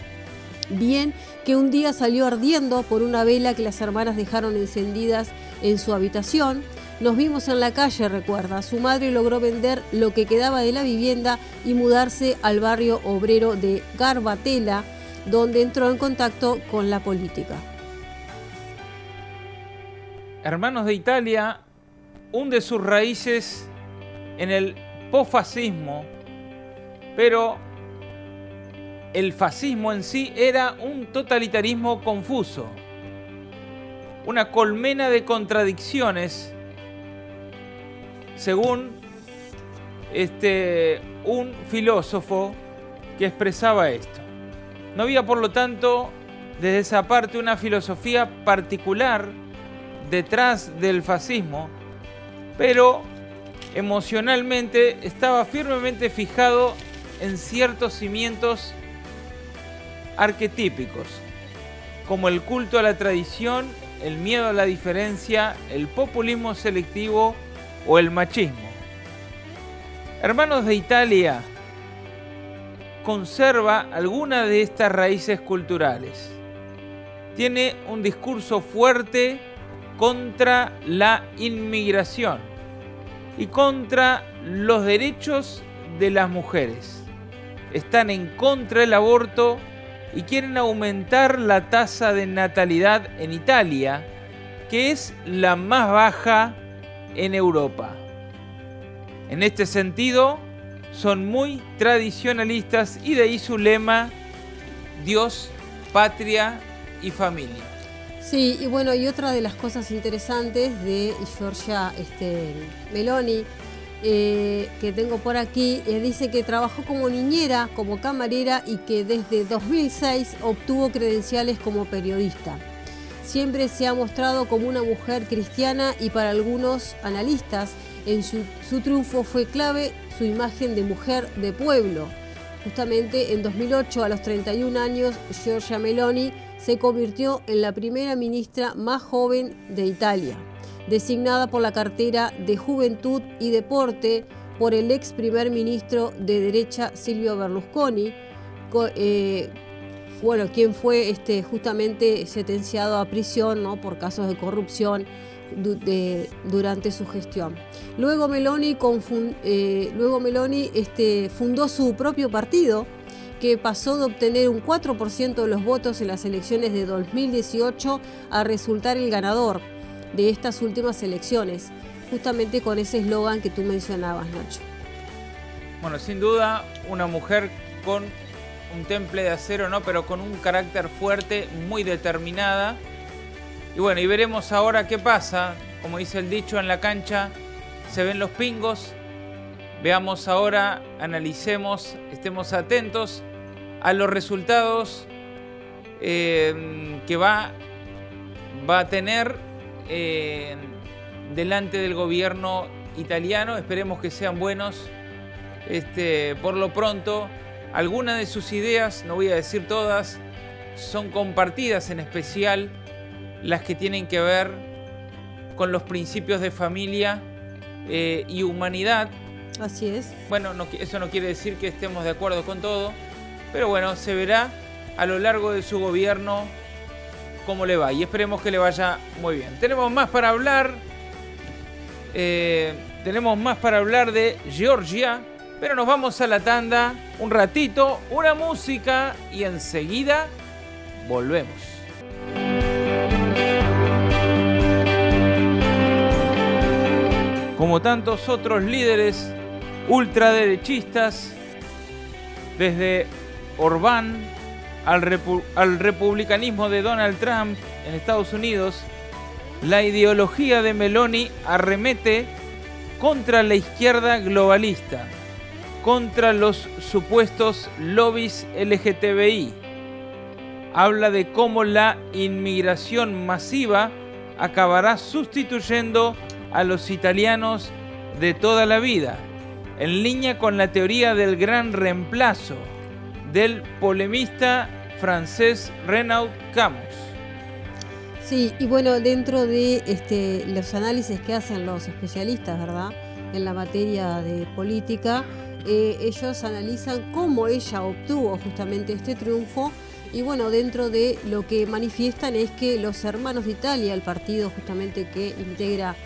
bien 0.70 1.14
que 1.44 1.56
un 1.56 1.70
día 1.70 1.92
salió 1.92 2.26
ardiendo 2.26 2.82
por 2.82 3.02
una 3.02 3.24
vela 3.24 3.54
que 3.54 3.62
las 3.62 3.80
hermanas 3.80 4.16
dejaron 4.16 4.56
encendidas 4.56 5.30
en 5.62 5.78
su 5.78 5.94
habitación. 5.94 6.62
Nos 7.00 7.16
vimos 7.16 7.48
en 7.48 7.60
la 7.60 7.72
calle, 7.72 8.08
recuerda. 8.08 8.62
Su 8.62 8.80
madre 8.80 9.10
logró 9.10 9.38
vender 9.40 9.82
lo 9.92 10.12
que 10.12 10.26
quedaba 10.26 10.60
de 10.60 10.72
la 10.72 10.82
vivienda 10.82 11.38
y 11.64 11.74
mudarse 11.74 12.36
al 12.42 12.60
barrio 12.60 13.00
obrero 13.04 13.54
de 13.54 13.82
Garbatela, 13.98 14.82
donde 15.26 15.62
entró 15.62 15.90
en 15.90 15.98
contacto 15.98 16.58
con 16.70 16.90
la 16.90 17.00
política. 17.00 17.54
Hermanos 20.42 20.86
de 20.86 20.94
Italia 20.94 21.60
hunde 22.32 22.60
sus 22.60 22.82
raíces 22.82 23.68
en 24.38 24.50
el 24.50 24.74
posfascismo, 25.10 26.04
pero 27.16 27.58
el 29.14 29.32
fascismo 29.32 29.92
en 29.92 30.02
sí 30.02 30.32
era 30.36 30.74
un 30.80 31.06
totalitarismo 31.06 32.02
confuso, 32.02 32.66
una 34.26 34.50
colmena 34.50 35.08
de 35.08 35.24
contradicciones 35.24 36.52
según 38.36 38.90
este, 40.12 41.00
un 41.24 41.52
filósofo 41.70 42.54
que 43.18 43.26
expresaba 43.26 43.90
esto. 43.90 44.20
No 44.96 45.02
había, 45.04 45.24
por 45.24 45.38
lo 45.38 45.50
tanto, 45.50 46.10
desde 46.60 46.78
esa 46.78 47.02
parte 47.08 47.38
una 47.38 47.56
filosofía 47.56 48.44
particular 48.44 49.28
detrás 50.10 50.80
del 50.80 51.02
fascismo, 51.02 51.68
pero 52.56 53.02
emocionalmente 53.74 54.98
estaba 55.02 55.44
firmemente 55.44 56.10
fijado 56.10 56.74
en 57.20 57.36
ciertos 57.36 57.94
cimientos 57.94 58.72
arquetípicos, 60.18 61.06
como 62.06 62.28
el 62.28 62.42
culto 62.42 62.78
a 62.78 62.82
la 62.82 62.98
tradición, 62.98 63.66
el 64.02 64.18
miedo 64.18 64.48
a 64.48 64.52
la 64.52 64.64
diferencia, 64.64 65.56
el 65.70 65.88
populismo 65.88 66.54
selectivo, 66.54 67.34
o 67.88 67.98
el 67.98 68.10
machismo. 68.10 68.68
Hermanos 70.22 70.66
de 70.66 70.74
Italia 70.74 71.40
conserva 73.02 73.86
alguna 73.92 74.44
de 74.44 74.62
estas 74.62 74.92
raíces 74.92 75.40
culturales. 75.40 76.30
Tiene 77.34 77.74
un 77.88 78.02
discurso 78.02 78.60
fuerte 78.60 79.40
contra 79.96 80.72
la 80.86 81.24
inmigración 81.38 82.38
y 83.38 83.46
contra 83.46 84.24
los 84.44 84.84
derechos 84.84 85.62
de 85.98 86.10
las 86.10 86.28
mujeres. 86.28 87.02
Están 87.72 88.10
en 88.10 88.26
contra 88.36 88.80
del 88.80 88.94
aborto 88.94 89.58
y 90.14 90.22
quieren 90.22 90.56
aumentar 90.56 91.38
la 91.38 91.70
tasa 91.70 92.12
de 92.12 92.26
natalidad 92.26 93.08
en 93.20 93.32
Italia, 93.32 94.04
que 94.70 94.90
es 94.90 95.12
la 95.26 95.56
más 95.56 95.90
baja 95.90 96.54
en 97.14 97.34
Europa. 97.34 97.94
En 99.30 99.42
este 99.42 99.66
sentido, 99.66 100.38
son 100.92 101.26
muy 101.26 101.62
tradicionalistas 101.78 102.98
y 103.04 103.14
de 103.14 103.22
ahí 103.22 103.38
su 103.38 103.58
lema 103.58 104.10
Dios, 105.04 105.50
patria 105.92 106.60
y 107.02 107.10
familia. 107.10 107.62
Sí, 108.20 108.58
y 108.60 108.66
bueno, 108.66 108.94
y 108.94 109.06
otra 109.06 109.30
de 109.30 109.40
las 109.40 109.54
cosas 109.54 109.90
interesantes 109.90 110.82
de 110.84 111.14
Giorgia 111.38 111.92
este, 111.98 112.54
Meloni, 112.92 113.44
eh, 114.02 114.68
que 114.80 114.92
tengo 114.92 115.18
por 115.18 115.36
aquí, 115.36 115.82
eh, 115.86 116.00
dice 116.00 116.30
que 116.30 116.44
trabajó 116.44 116.82
como 116.84 117.08
niñera, 117.08 117.68
como 117.74 118.00
camarera 118.00 118.62
y 118.64 118.76
que 118.76 119.04
desde 119.04 119.44
2006 119.44 120.36
obtuvo 120.42 120.90
credenciales 120.90 121.58
como 121.58 121.84
periodista. 121.84 122.58
Siempre 123.24 123.68
se 123.68 123.86
ha 123.86 123.94
mostrado 123.94 124.48
como 124.48 124.68
una 124.68 124.82
mujer 124.82 125.24
cristiana 125.24 125.94
y 125.98 126.10
para 126.10 126.30
algunos 126.30 126.94
analistas 127.02 127.72
en 128.06 128.22
su, 128.22 128.44
su 128.68 128.80
triunfo 128.80 129.24
fue 129.24 129.46
clave 129.46 129.92
su 130.16 130.24
imagen 130.24 130.74
de 130.74 130.82
mujer 130.82 131.28
de 131.34 131.52
pueblo. 131.52 132.06
Justamente 132.64 133.32
en 133.32 133.42
2008, 133.42 134.04
a 134.04 134.08
los 134.08 134.22
31 134.22 134.78
años, 134.78 135.14
Giorgia 135.44 135.78
Meloni 135.78 136.32
se 136.58 136.78
convirtió 136.78 137.42
en 137.46 137.62
la 137.62 137.72
primera 137.72 138.16
ministra 138.16 138.74
más 138.74 139.02
joven 139.02 139.56
de 139.74 139.86
Italia, 139.86 140.36
designada 140.88 141.46
por 141.48 141.62
la 141.62 141.72
cartera 141.72 142.32
de 142.46 142.56
Juventud 142.56 143.22
y 143.38 143.50
Deporte 143.50 144.24
por 144.58 144.74
el 144.74 144.90
ex 144.90 145.12
primer 145.12 145.50
ministro 145.50 146.12
de 146.18 146.40
derecha 146.40 146.90
Silvio 146.94 147.36
Berlusconi, 147.36 148.12
eh, 148.96 149.50
bueno, 150.22 150.46
quien 150.52 150.74
fue 150.74 151.10
este, 151.10 151.42
justamente 151.42 152.26
sentenciado 152.26 152.98
a 152.98 153.04
prisión 153.04 153.78
por 153.80 153.98
casos 153.98 154.26
de 154.28 154.36
corrupción 154.36 155.06
durante 156.50 156.90
su 156.90 157.06
gestión. 157.06 157.54
Luego 157.96 158.28
Meloni, 158.28 158.76
eh, 159.44 160.70
este, 160.74 161.30
fundó 161.30 161.68
su 161.68 161.94
propio 161.94 162.28
partido, 162.30 162.86
que 163.40 163.56
pasó 163.56 163.96
de 163.96 164.04
obtener 164.04 164.48
un 164.48 164.60
4% 164.60 165.34
de 165.34 165.46
los 165.46 165.64
votos 165.64 166.00
en 166.00 166.08
las 166.08 166.24
elecciones 166.24 166.72
de 166.72 166.84
2018 166.84 168.00
a 168.30 168.42
resultar 168.42 168.96
el 168.96 169.10
ganador 169.10 169.60
de 170.12 170.30
estas 170.30 170.62
últimas 170.62 171.02
elecciones, 171.02 171.70
justamente 172.10 172.60
con 172.60 172.78
ese 172.78 172.98
eslogan 172.98 173.40
que 173.40 173.50
tú 173.50 173.62
mencionabas, 173.62 174.26
Nacho. 174.28 174.60
Bueno, 175.82 175.98
sin 175.98 176.20
duda, 176.20 176.64
una 176.88 177.06
mujer 177.06 177.50
con 177.84 178.04
un 178.74 178.84
temple 178.84 179.22
de 179.22 179.30
acero, 179.30 179.68
¿no? 179.68 179.82
Pero 179.82 180.06
con 180.06 180.20
un 180.20 180.34
carácter 180.38 180.88
fuerte, 180.88 181.48
muy 181.68 181.82
determinada. 181.84 182.76
Y 183.76 183.80
bueno, 183.80 184.00
y 184.00 184.06
veremos 184.06 184.52
ahora 184.52 184.88
qué 184.88 184.98
pasa. 184.98 185.54
Como 185.82 185.98
dice 185.98 186.18
el 186.18 186.30
dicho, 186.30 186.58
en 186.58 186.66
la 186.66 186.80
cancha 186.80 187.30
se 187.92 188.04
ven 188.04 188.18
los 188.18 188.30
pingos. 188.30 188.92
Veamos 189.82 190.26
ahora, 190.26 190.82
analicemos, 190.98 191.96
estemos 192.10 192.52
atentos 192.52 193.22
a 193.80 193.92
los 193.92 194.10
resultados 194.10 195.06
eh, 196.00 197.00
que 197.06 197.16
va, 197.16 197.52
va, 198.68 198.80
a 198.80 198.88
tener 198.88 199.36
eh, 199.88 200.56
delante 201.34 201.78
del 201.78 201.94
gobierno 201.94 202.66
italiano. 202.96 203.56
Esperemos 203.56 204.00
que 204.00 204.10
sean 204.10 204.38
buenos. 204.38 204.88
Este, 205.68 206.34
por 206.36 206.54
lo 206.54 206.72
pronto, 206.72 207.28
algunas 207.72 208.18
de 208.18 208.26
sus 208.26 208.52
ideas, 208.52 209.04
no 209.06 209.16
voy 209.16 209.28
a 209.28 209.34
decir 209.34 209.66
todas, 209.68 210.18
son 210.76 211.10
compartidas, 211.10 211.90
en 211.90 212.00
especial 212.00 212.70
las 213.42 213.62
que 213.62 213.74
tienen 213.74 214.06
que 214.06 214.20
ver 214.20 214.50
con 215.56 215.72
los 215.72 215.82
principios 215.82 216.40
de 216.40 216.50
familia 216.50 217.20
eh, 217.88 218.24
y 218.28 218.42
humanidad. 218.42 219.10
Así 219.60 219.88
es. 219.88 220.14
Bueno, 220.28 220.54
eso 220.78 220.98
no 220.98 221.10
quiere 221.10 221.26
decir 221.26 221.56
que 221.56 221.68
estemos 221.68 222.04
de 222.04 222.10
acuerdo 222.10 222.44
con 222.44 222.60
todo, 222.60 222.92
pero 223.52 223.68
bueno, 223.68 223.96
se 223.96 224.14
verá 224.14 224.50
a 224.96 225.06
lo 225.06 225.18
largo 225.18 225.52
de 225.52 225.62
su 225.62 225.80
gobierno 225.80 226.44
cómo 227.48 227.64
le 227.64 227.78
va 227.78 227.94
y 227.94 228.02
esperemos 228.02 228.42
que 228.42 228.50
le 228.50 228.58
vaya 228.58 228.98
muy 229.22 229.36
bien. 229.36 229.58
Tenemos 229.58 229.90
más 229.90 230.10
para 230.10 230.28
hablar. 230.28 230.70
Eh, 232.12 232.74
tenemos 233.04 233.38
más 233.38 233.56
para 233.56 233.78
hablar 233.78 234.12
de 234.12 234.36
Georgia, 234.50 235.20
pero 235.58 235.74
nos 235.74 235.86
vamos 235.86 236.20
a 236.20 236.26
la 236.26 236.40
tanda 236.40 236.92
un 237.18 237.30
ratito, 237.30 238.00
una 238.10 238.34
música 238.34 239.16
y 239.32 239.44
enseguida 239.44 240.26
volvemos. 241.08 241.54
Como 247.56 247.80
tantos 247.80 248.28
otros 248.28 248.62
líderes 248.62 249.32
ultraderechistas, 249.88 251.32
desde 252.58 253.06
Orbán 253.56 254.37
al, 254.88 255.78
republicanismo 255.78 256.70
de 256.70 256.80
Donald 256.80 257.18
Trump 257.18 257.58
en 257.86 257.94
Estados 257.94 258.32
Unidos, 258.32 258.82
la 259.62 259.82
ideología 259.82 260.62
de 260.62 260.72
Meloni 260.72 261.30
arremete 261.46 262.24
contra 262.98 263.42
la 263.42 263.54
izquierda 263.54 264.18
globalista, 264.18 265.06
contra 265.84 266.32
los 266.32 266.68
supuestos 266.80 267.68
lobbies 267.78 268.46
LGTBI. 268.56 269.52
Habla 270.72 271.10
de 271.10 271.32
cómo 271.32 271.64
la 271.64 271.98
inmigración 272.14 273.26
masiva 273.26 273.90
acabará 274.38 274.96
sustituyendo 274.96 276.16
a 276.50 276.64
los 276.64 276.90
italianos 276.90 277.70
de 278.20 278.32
toda 278.32 278.64
la 278.64 278.78
vida, 278.78 279.18
en 279.78 280.02
línea 280.02 280.38
con 280.38 280.56
la 280.56 280.72
teoría 280.72 281.14
del 281.14 281.36
gran 281.36 281.74
reemplazo 281.74 282.56
del 283.32 283.62
polemista 283.80 284.70
francés 285.00 285.72
Renaud 285.86 286.28
Camus. 286.54 286.82
Sí, 288.24 288.52
y 288.58 288.66
bueno, 288.66 289.00
dentro 289.00 289.46
de 289.46 289.82
este, 289.86 290.44
los 290.48 290.74
análisis 290.74 291.18
que 291.20 291.34
hacen 291.34 291.64
los 291.64 291.88
especialistas, 291.88 292.58
¿verdad? 292.58 292.90
En 293.32 293.44
la 293.44 293.54
materia 293.54 294.20
de 294.20 294.46
política, 294.54 295.24
eh, 295.66 295.96
ellos 296.00 296.44
analizan 296.44 297.10
cómo 297.12 297.48
ella 297.48 297.82
obtuvo 297.82 298.38
justamente 298.38 298.92
este 298.92 299.14
triunfo 299.14 299.72
y 300.12 300.22
bueno, 300.22 300.50
dentro 300.50 300.88
de 300.88 301.18
lo 301.26 301.46
que 301.46 301.66
manifiestan 301.66 302.34
es 302.34 302.50
que 302.50 302.78
los 302.78 303.04
hermanos 303.04 303.44
de 303.44 303.52
Italia, 303.52 303.94
el 303.94 304.00
partido 304.00 304.50
justamente 304.50 305.08
que 305.08 305.28
integra 305.38 305.96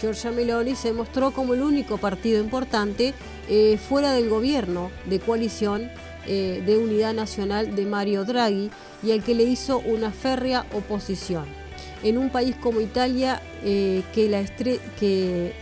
Giorgia 0.00 0.32
Meloni, 0.32 0.74
se 0.74 0.92
mostró 0.92 1.30
como 1.30 1.54
el 1.54 1.62
único 1.62 1.98
partido 1.98 2.40
importante 2.40 3.14
eh, 3.48 3.78
fuera 3.88 4.12
del 4.12 4.28
gobierno 4.28 4.90
de 5.06 5.20
coalición 5.20 5.90
eh, 6.26 6.62
de 6.64 6.78
Unidad 6.78 7.14
Nacional 7.14 7.74
de 7.74 7.84
Mario 7.84 8.24
Draghi 8.24 8.70
y 9.02 9.10
al 9.10 9.24
que 9.24 9.34
le 9.34 9.42
hizo 9.42 9.80
una 9.80 10.12
férrea 10.12 10.64
oposición. 10.72 11.46
En 12.04 12.16
un 12.16 12.30
país 12.30 12.54
como 12.56 12.80
Italia, 12.80 13.42
eh, 13.64 14.02
que, 14.14 14.28
la 14.28 14.44
que, 14.44 15.52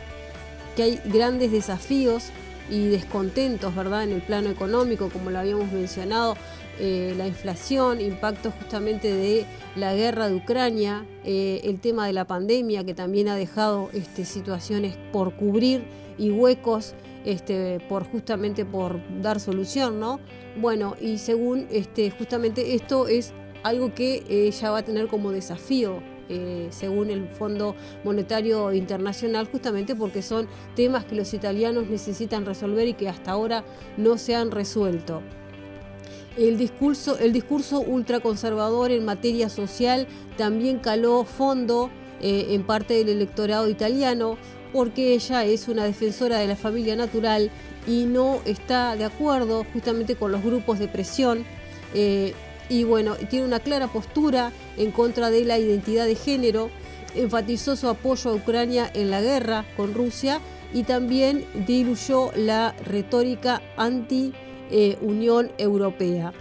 que 0.77 0.83
hay 0.83 1.01
grandes 1.07 1.51
desafíos 1.51 2.27
y 2.70 2.88
descontentos 2.88 3.75
¿verdad? 3.75 4.05
en 4.05 4.12
el 4.12 4.20
plano 4.20 4.51
económico, 4.51 5.09
como 5.09 5.31
lo 5.31 5.38
habíamos 5.38 5.73
mencionado, 5.73 6.37
eh, 6.79 7.14
la 7.16 7.27
inflación, 7.27 8.01
impacto 8.01 8.51
justamente 8.51 9.12
de 9.12 9.46
la 9.77 9.94
guerra 9.94 10.29
de 10.29 10.35
Ucrania, 10.35 11.05
el 11.25 11.81
tema 11.81 12.07
de 12.07 12.12
la 12.12 12.27
pandemia 12.27 12.85
que 12.85 12.94
también 12.94 13.29
ha 13.29 13.37
dejado 13.37 13.90
este, 13.92 14.25
situaciones 14.25 14.96
por 15.12 15.35
cubrir 15.35 15.85
y 16.20 16.30
huecos 16.30 16.94
este, 17.24 17.80
por 17.88 18.04
justamente 18.04 18.64
por 18.64 19.00
dar 19.20 19.40
solución, 19.40 19.98
¿no? 19.98 20.20
Bueno, 20.61 20.94
y 21.00 21.18
según 21.18 21.66
este, 21.70 22.11
justamente 22.11 22.74
esto 22.74 23.09
es 23.09 23.33
algo 23.62 23.94
que 23.94 24.22
ella 24.28 24.70
va 24.70 24.78
a 24.78 24.85
tener 24.85 25.09
como 25.09 25.33
desafío 25.33 26.02
eh, 26.28 26.68
según 26.70 27.11
el 27.11 27.28
Fondo 27.28 27.74
Monetario 28.04 28.72
Internacional, 28.72 29.48
justamente 29.50 29.96
porque 29.96 30.22
son 30.22 30.46
temas 30.76 31.04
que 31.04 31.16
los 31.16 31.35
italianos 31.35 31.88
necesitan 31.88 32.46
resolver 32.46 32.87
y 32.87 32.94
que 32.94 33.09
hasta 33.09 33.33
ahora 33.33 33.64
no 33.96 34.16
se 34.16 34.37
han 34.37 34.50
resuelto. 34.50 35.22
El 36.37 36.56
discurso, 36.56 37.18
el 37.18 37.33
discurso 37.33 37.80
ultraconservador 37.80 38.92
en 38.92 39.04
materia 39.04 39.48
social 39.48 40.06
también 40.37 40.78
caló 40.78 41.24
fondo 41.24 41.90
eh, 42.20 42.48
en 42.50 42.62
parte 42.64 42.94
del 42.94 43.09
electorado 43.09 43.68
italiano, 43.68 44.38
porque 44.72 45.14
ella 45.14 45.44
es 45.44 45.68
una 45.68 45.85
defensora 45.85 46.38
de 46.38 46.46
la 46.46 46.56
familia 46.56 46.96
natural 46.96 47.50
y 47.87 48.04
no 48.04 48.40
está 48.44 48.96
de 48.96 49.04
acuerdo 49.04 49.64
justamente 49.72 50.16
con 50.16 50.33
los 50.33 50.42
grupos 50.42 50.78
de 50.78 50.88
presión. 50.88 51.44
Eh, 51.94 52.35
y 52.68 52.85
bueno, 52.85 53.16
tiene 53.28 53.46
una 53.46 53.61
clara 53.61 53.88
postura 53.88 54.52
en 54.76 54.92
contra 54.92 55.30
de 55.30 55.44
la 55.44 55.59
identidad 55.59 56.06
de 56.06 56.14
género, 56.14 56.70
enfatizó 57.14 57.74
su 57.74 57.88
apoyo 57.88 58.30
a 58.30 58.35
Ucrania 58.35 58.90
en 58.94 59.11
la 59.11 59.20
guerra 59.20 59.64
con 59.76 59.92
Rusia 59.92 60.40
y 60.72 60.85
también 60.85 61.44
diluyó 61.66 62.30
la 62.37 62.74
retórica 62.85 63.61
anti-Unión 63.76 65.50
Europea. 65.59 66.33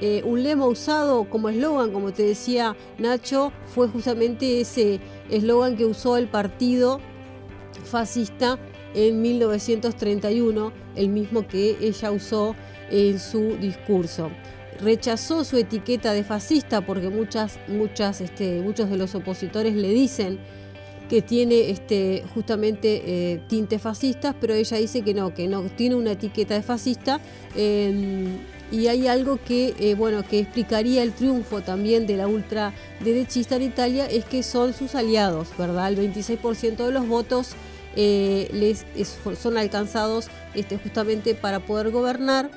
Eh, 0.00 0.22
un 0.24 0.42
lema 0.42 0.66
usado 0.66 1.24
como 1.30 1.48
eslogan, 1.48 1.92
como 1.92 2.12
te 2.12 2.24
decía 2.24 2.76
Nacho, 2.98 3.52
fue 3.66 3.88
justamente 3.88 4.60
ese 4.60 5.00
eslogan 5.30 5.76
que 5.76 5.84
usó 5.84 6.16
el 6.16 6.28
partido 6.28 7.00
fascista 7.84 8.58
en 8.94 9.20
1931, 9.22 10.72
el 10.96 11.08
mismo 11.08 11.46
que 11.46 11.76
ella 11.80 12.10
usó 12.10 12.54
en 12.90 13.18
su 13.18 13.56
discurso. 13.56 14.30
Rechazó 14.80 15.44
su 15.44 15.56
etiqueta 15.56 16.12
de 16.12 16.24
fascista 16.24 16.80
porque 16.80 17.08
muchas, 17.08 17.58
muchas, 17.68 18.20
este, 18.20 18.60
muchos 18.60 18.90
de 18.90 18.96
los 18.96 19.14
opositores 19.14 19.74
le 19.74 19.88
dicen 19.88 20.38
que 21.08 21.22
tiene 21.22 21.70
este, 21.70 22.24
justamente 22.34 23.02
eh, 23.04 23.42
tintes 23.48 23.80
fascistas, 23.80 24.34
pero 24.40 24.54
ella 24.54 24.78
dice 24.78 25.02
que 25.02 25.14
no, 25.14 25.34
que 25.34 25.48
no 25.48 25.62
tiene 25.62 25.94
una 25.96 26.12
etiqueta 26.12 26.54
de 26.54 26.62
fascista. 26.62 27.20
Em, 27.54 28.38
y 28.72 28.88
hay 28.88 29.06
algo 29.06 29.38
que, 29.44 29.74
eh, 29.78 29.94
bueno, 29.94 30.24
que 30.26 30.40
explicaría 30.40 31.02
el 31.02 31.12
triunfo 31.12 31.60
también 31.60 32.06
de 32.06 32.16
la 32.16 32.26
ultraderechista 32.26 33.56
en 33.56 33.62
Italia, 33.62 34.06
es 34.06 34.24
que 34.24 34.42
son 34.42 34.72
sus 34.72 34.94
aliados, 34.94 35.48
¿verdad? 35.58 35.88
El 35.88 35.96
26% 35.96 36.86
de 36.86 36.90
los 36.90 37.06
votos 37.06 37.54
eh, 37.96 38.48
les, 38.52 38.84
son 39.40 39.58
alcanzados 39.58 40.28
este, 40.54 40.78
justamente 40.78 41.34
para 41.34 41.60
poder 41.60 41.90
gobernar. 41.90 42.50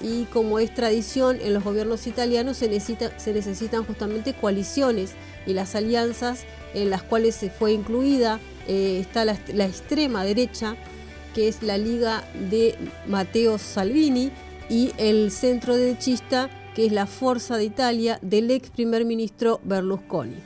y 0.00 0.24
como 0.32 0.58
es 0.58 0.74
tradición 0.74 1.38
en 1.40 1.54
los 1.54 1.62
gobiernos 1.62 2.08
italianos 2.08 2.56
se, 2.56 2.68
necesita, 2.68 3.16
se 3.16 3.32
necesitan 3.32 3.84
justamente 3.84 4.34
coaliciones 4.34 5.12
y 5.46 5.52
las 5.52 5.76
alianzas 5.76 6.44
en 6.74 6.90
las 6.90 7.04
cuales 7.04 7.36
se 7.36 7.48
fue 7.48 7.72
incluida 7.72 8.40
eh, 8.68 8.98
está 9.00 9.24
la, 9.24 9.34
extrema 9.64 10.24
derecha, 10.24 10.76
que 11.34 11.48
es 11.48 11.62
la 11.62 11.78
Liga 11.78 12.24
de 12.50 12.76
Matteo 13.06 13.58
Salvini, 13.58 14.30
y 14.68 14.92
el 14.96 15.30
centro 15.30 15.76
derechista, 15.76 16.48
que 16.74 16.86
es 16.86 16.92
la 16.92 17.06
Forza 17.06 17.56
de 17.56 17.64
Italia 17.64 18.18
del 18.22 18.50
ex 18.50 18.70
primer 18.70 19.04
ministro 19.04 19.60
Berlusconi. 19.64 20.36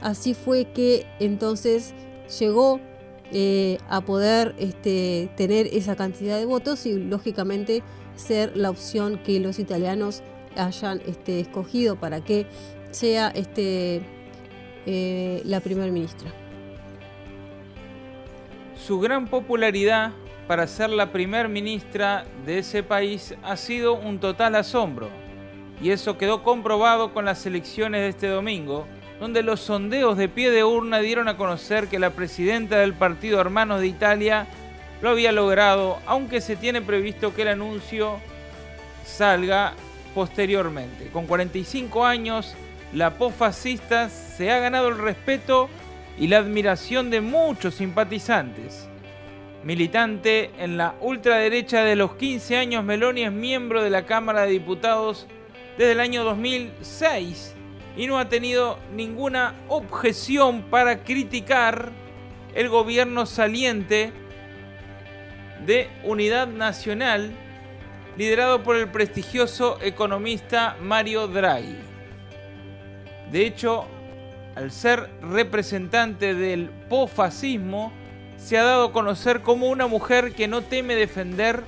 Así 0.00 0.34
fue 0.34 0.72
que 0.72 1.06
entonces 1.20 1.92
llegó 2.40 2.80
eh, 3.30 3.78
a 3.88 4.00
poder 4.00 4.54
este, 4.58 5.30
tener 5.36 5.68
esa 5.68 5.96
cantidad 5.96 6.38
de 6.38 6.44
votos 6.44 6.86
y 6.86 6.94
lógicamente 6.98 7.82
ser 8.16 8.56
la 8.56 8.70
opción 8.70 9.18
que 9.18 9.40
los 9.40 9.58
italianos 9.58 10.22
hayan 10.56 11.00
este, 11.06 11.40
escogido 11.40 11.96
para 11.96 12.22
que 12.22 12.46
sea 12.90 13.28
este, 13.28 14.02
eh, 14.86 15.42
la 15.44 15.60
primera 15.60 15.90
ministra. 15.90 16.30
Su 18.76 18.98
gran 19.00 19.28
popularidad 19.28 20.12
para 20.46 20.66
ser 20.66 20.90
la 20.90 21.12
primer 21.12 21.48
ministra 21.48 22.24
de 22.44 22.58
ese 22.58 22.82
país 22.82 23.34
ha 23.42 23.56
sido 23.56 23.94
un 23.94 24.18
total 24.18 24.54
asombro. 24.56 25.08
Y 25.80 25.90
eso 25.90 26.18
quedó 26.18 26.42
comprobado 26.42 27.12
con 27.12 27.24
las 27.24 27.44
elecciones 27.46 28.02
de 28.02 28.08
este 28.08 28.28
domingo, 28.28 28.86
donde 29.22 29.44
los 29.44 29.60
sondeos 29.60 30.18
de 30.18 30.28
pie 30.28 30.50
de 30.50 30.64
urna 30.64 30.98
dieron 30.98 31.28
a 31.28 31.36
conocer 31.36 31.86
que 31.86 32.00
la 32.00 32.10
presidenta 32.10 32.78
del 32.78 32.92
partido 32.92 33.40
Hermanos 33.40 33.78
de 33.78 33.86
Italia 33.86 34.48
lo 35.00 35.10
había 35.10 35.30
logrado, 35.30 36.00
aunque 36.06 36.40
se 36.40 36.56
tiene 36.56 36.82
previsto 36.82 37.32
que 37.32 37.42
el 37.42 37.48
anuncio 37.48 38.18
salga 39.04 39.74
posteriormente. 40.12 41.06
Con 41.12 41.28
45 41.28 42.04
años, 42.04 42.56
la 42.92 43.16
posfascista 43.16 44.08
se 44.08 44.50
ha 44.50 44.58
ganado 44.58 44.88
el 44.88 44.98
respeto 44.98 45.68
y 46.18 46.26
la 46.26 46.38
admiración 46.38 47.08
de 47.08 47.20
muchos 47.20 47.76
simpatizantes. 47.76 48.88
Militante 49.62 50.50
en 50.58 50.76
la 50.76 50.96
ultraderecha 51.00 51.84
de 51.84 51.94
los 51.94 52.16
15 52.16 52.56
años, 52.56 52.82
Meloni 52.82 53.22
es 53.22 53.30
miembro 53.30 53.84
de 53.84 53.90
la 53.90 54.04
Cámara 54.04 54.42
de 54.42 54.50
Diputados 54.50 55.28
desde 55.78 55.92
el 55.92 56.00
año 56.00 56.24
2006 56.24 57.51
y 57.96 58.06
no 58.06 58.18
ha 58.18 58.28
tenido 58.28 58.78
ninguna 58.94 59.54
objeción 59.68 60.62
para 60.62 61.04
criticar 61.04 61.90
el 62.54 62.68
gobierno 62.68 63.26
saliente 63.26 64.12
de 65.66 65.88
Unidad 66.04 66.48
Nacional 66.48 67.32
liderado 68.16 68.62
por 68.62 68.76
el 68.76 68.88
prestigioso 68.88 69.78
economista 69.80 70.76
Mario 70.80 71.28
Draghi. 71.28 71.78
De 73.30 73.46
hecho, 73.46 73.86
al 74.54 74.70
ser 74.70 75.08
representante 75.22 76.34
del 76.34 76.68
posfascismo, 76.88 77.92
se 78.36 78.58
ha 78.58 78.64
dado 78.64 78.86
a 78.86 78.92
conocer 78.92 79.40
como 79.40 79.68
una 79.68 79.86
mujer 79.86 80.34
que 80.34 80.48
no 80.48 80.62
teme 80.62 80.94
defender 80.94 81.62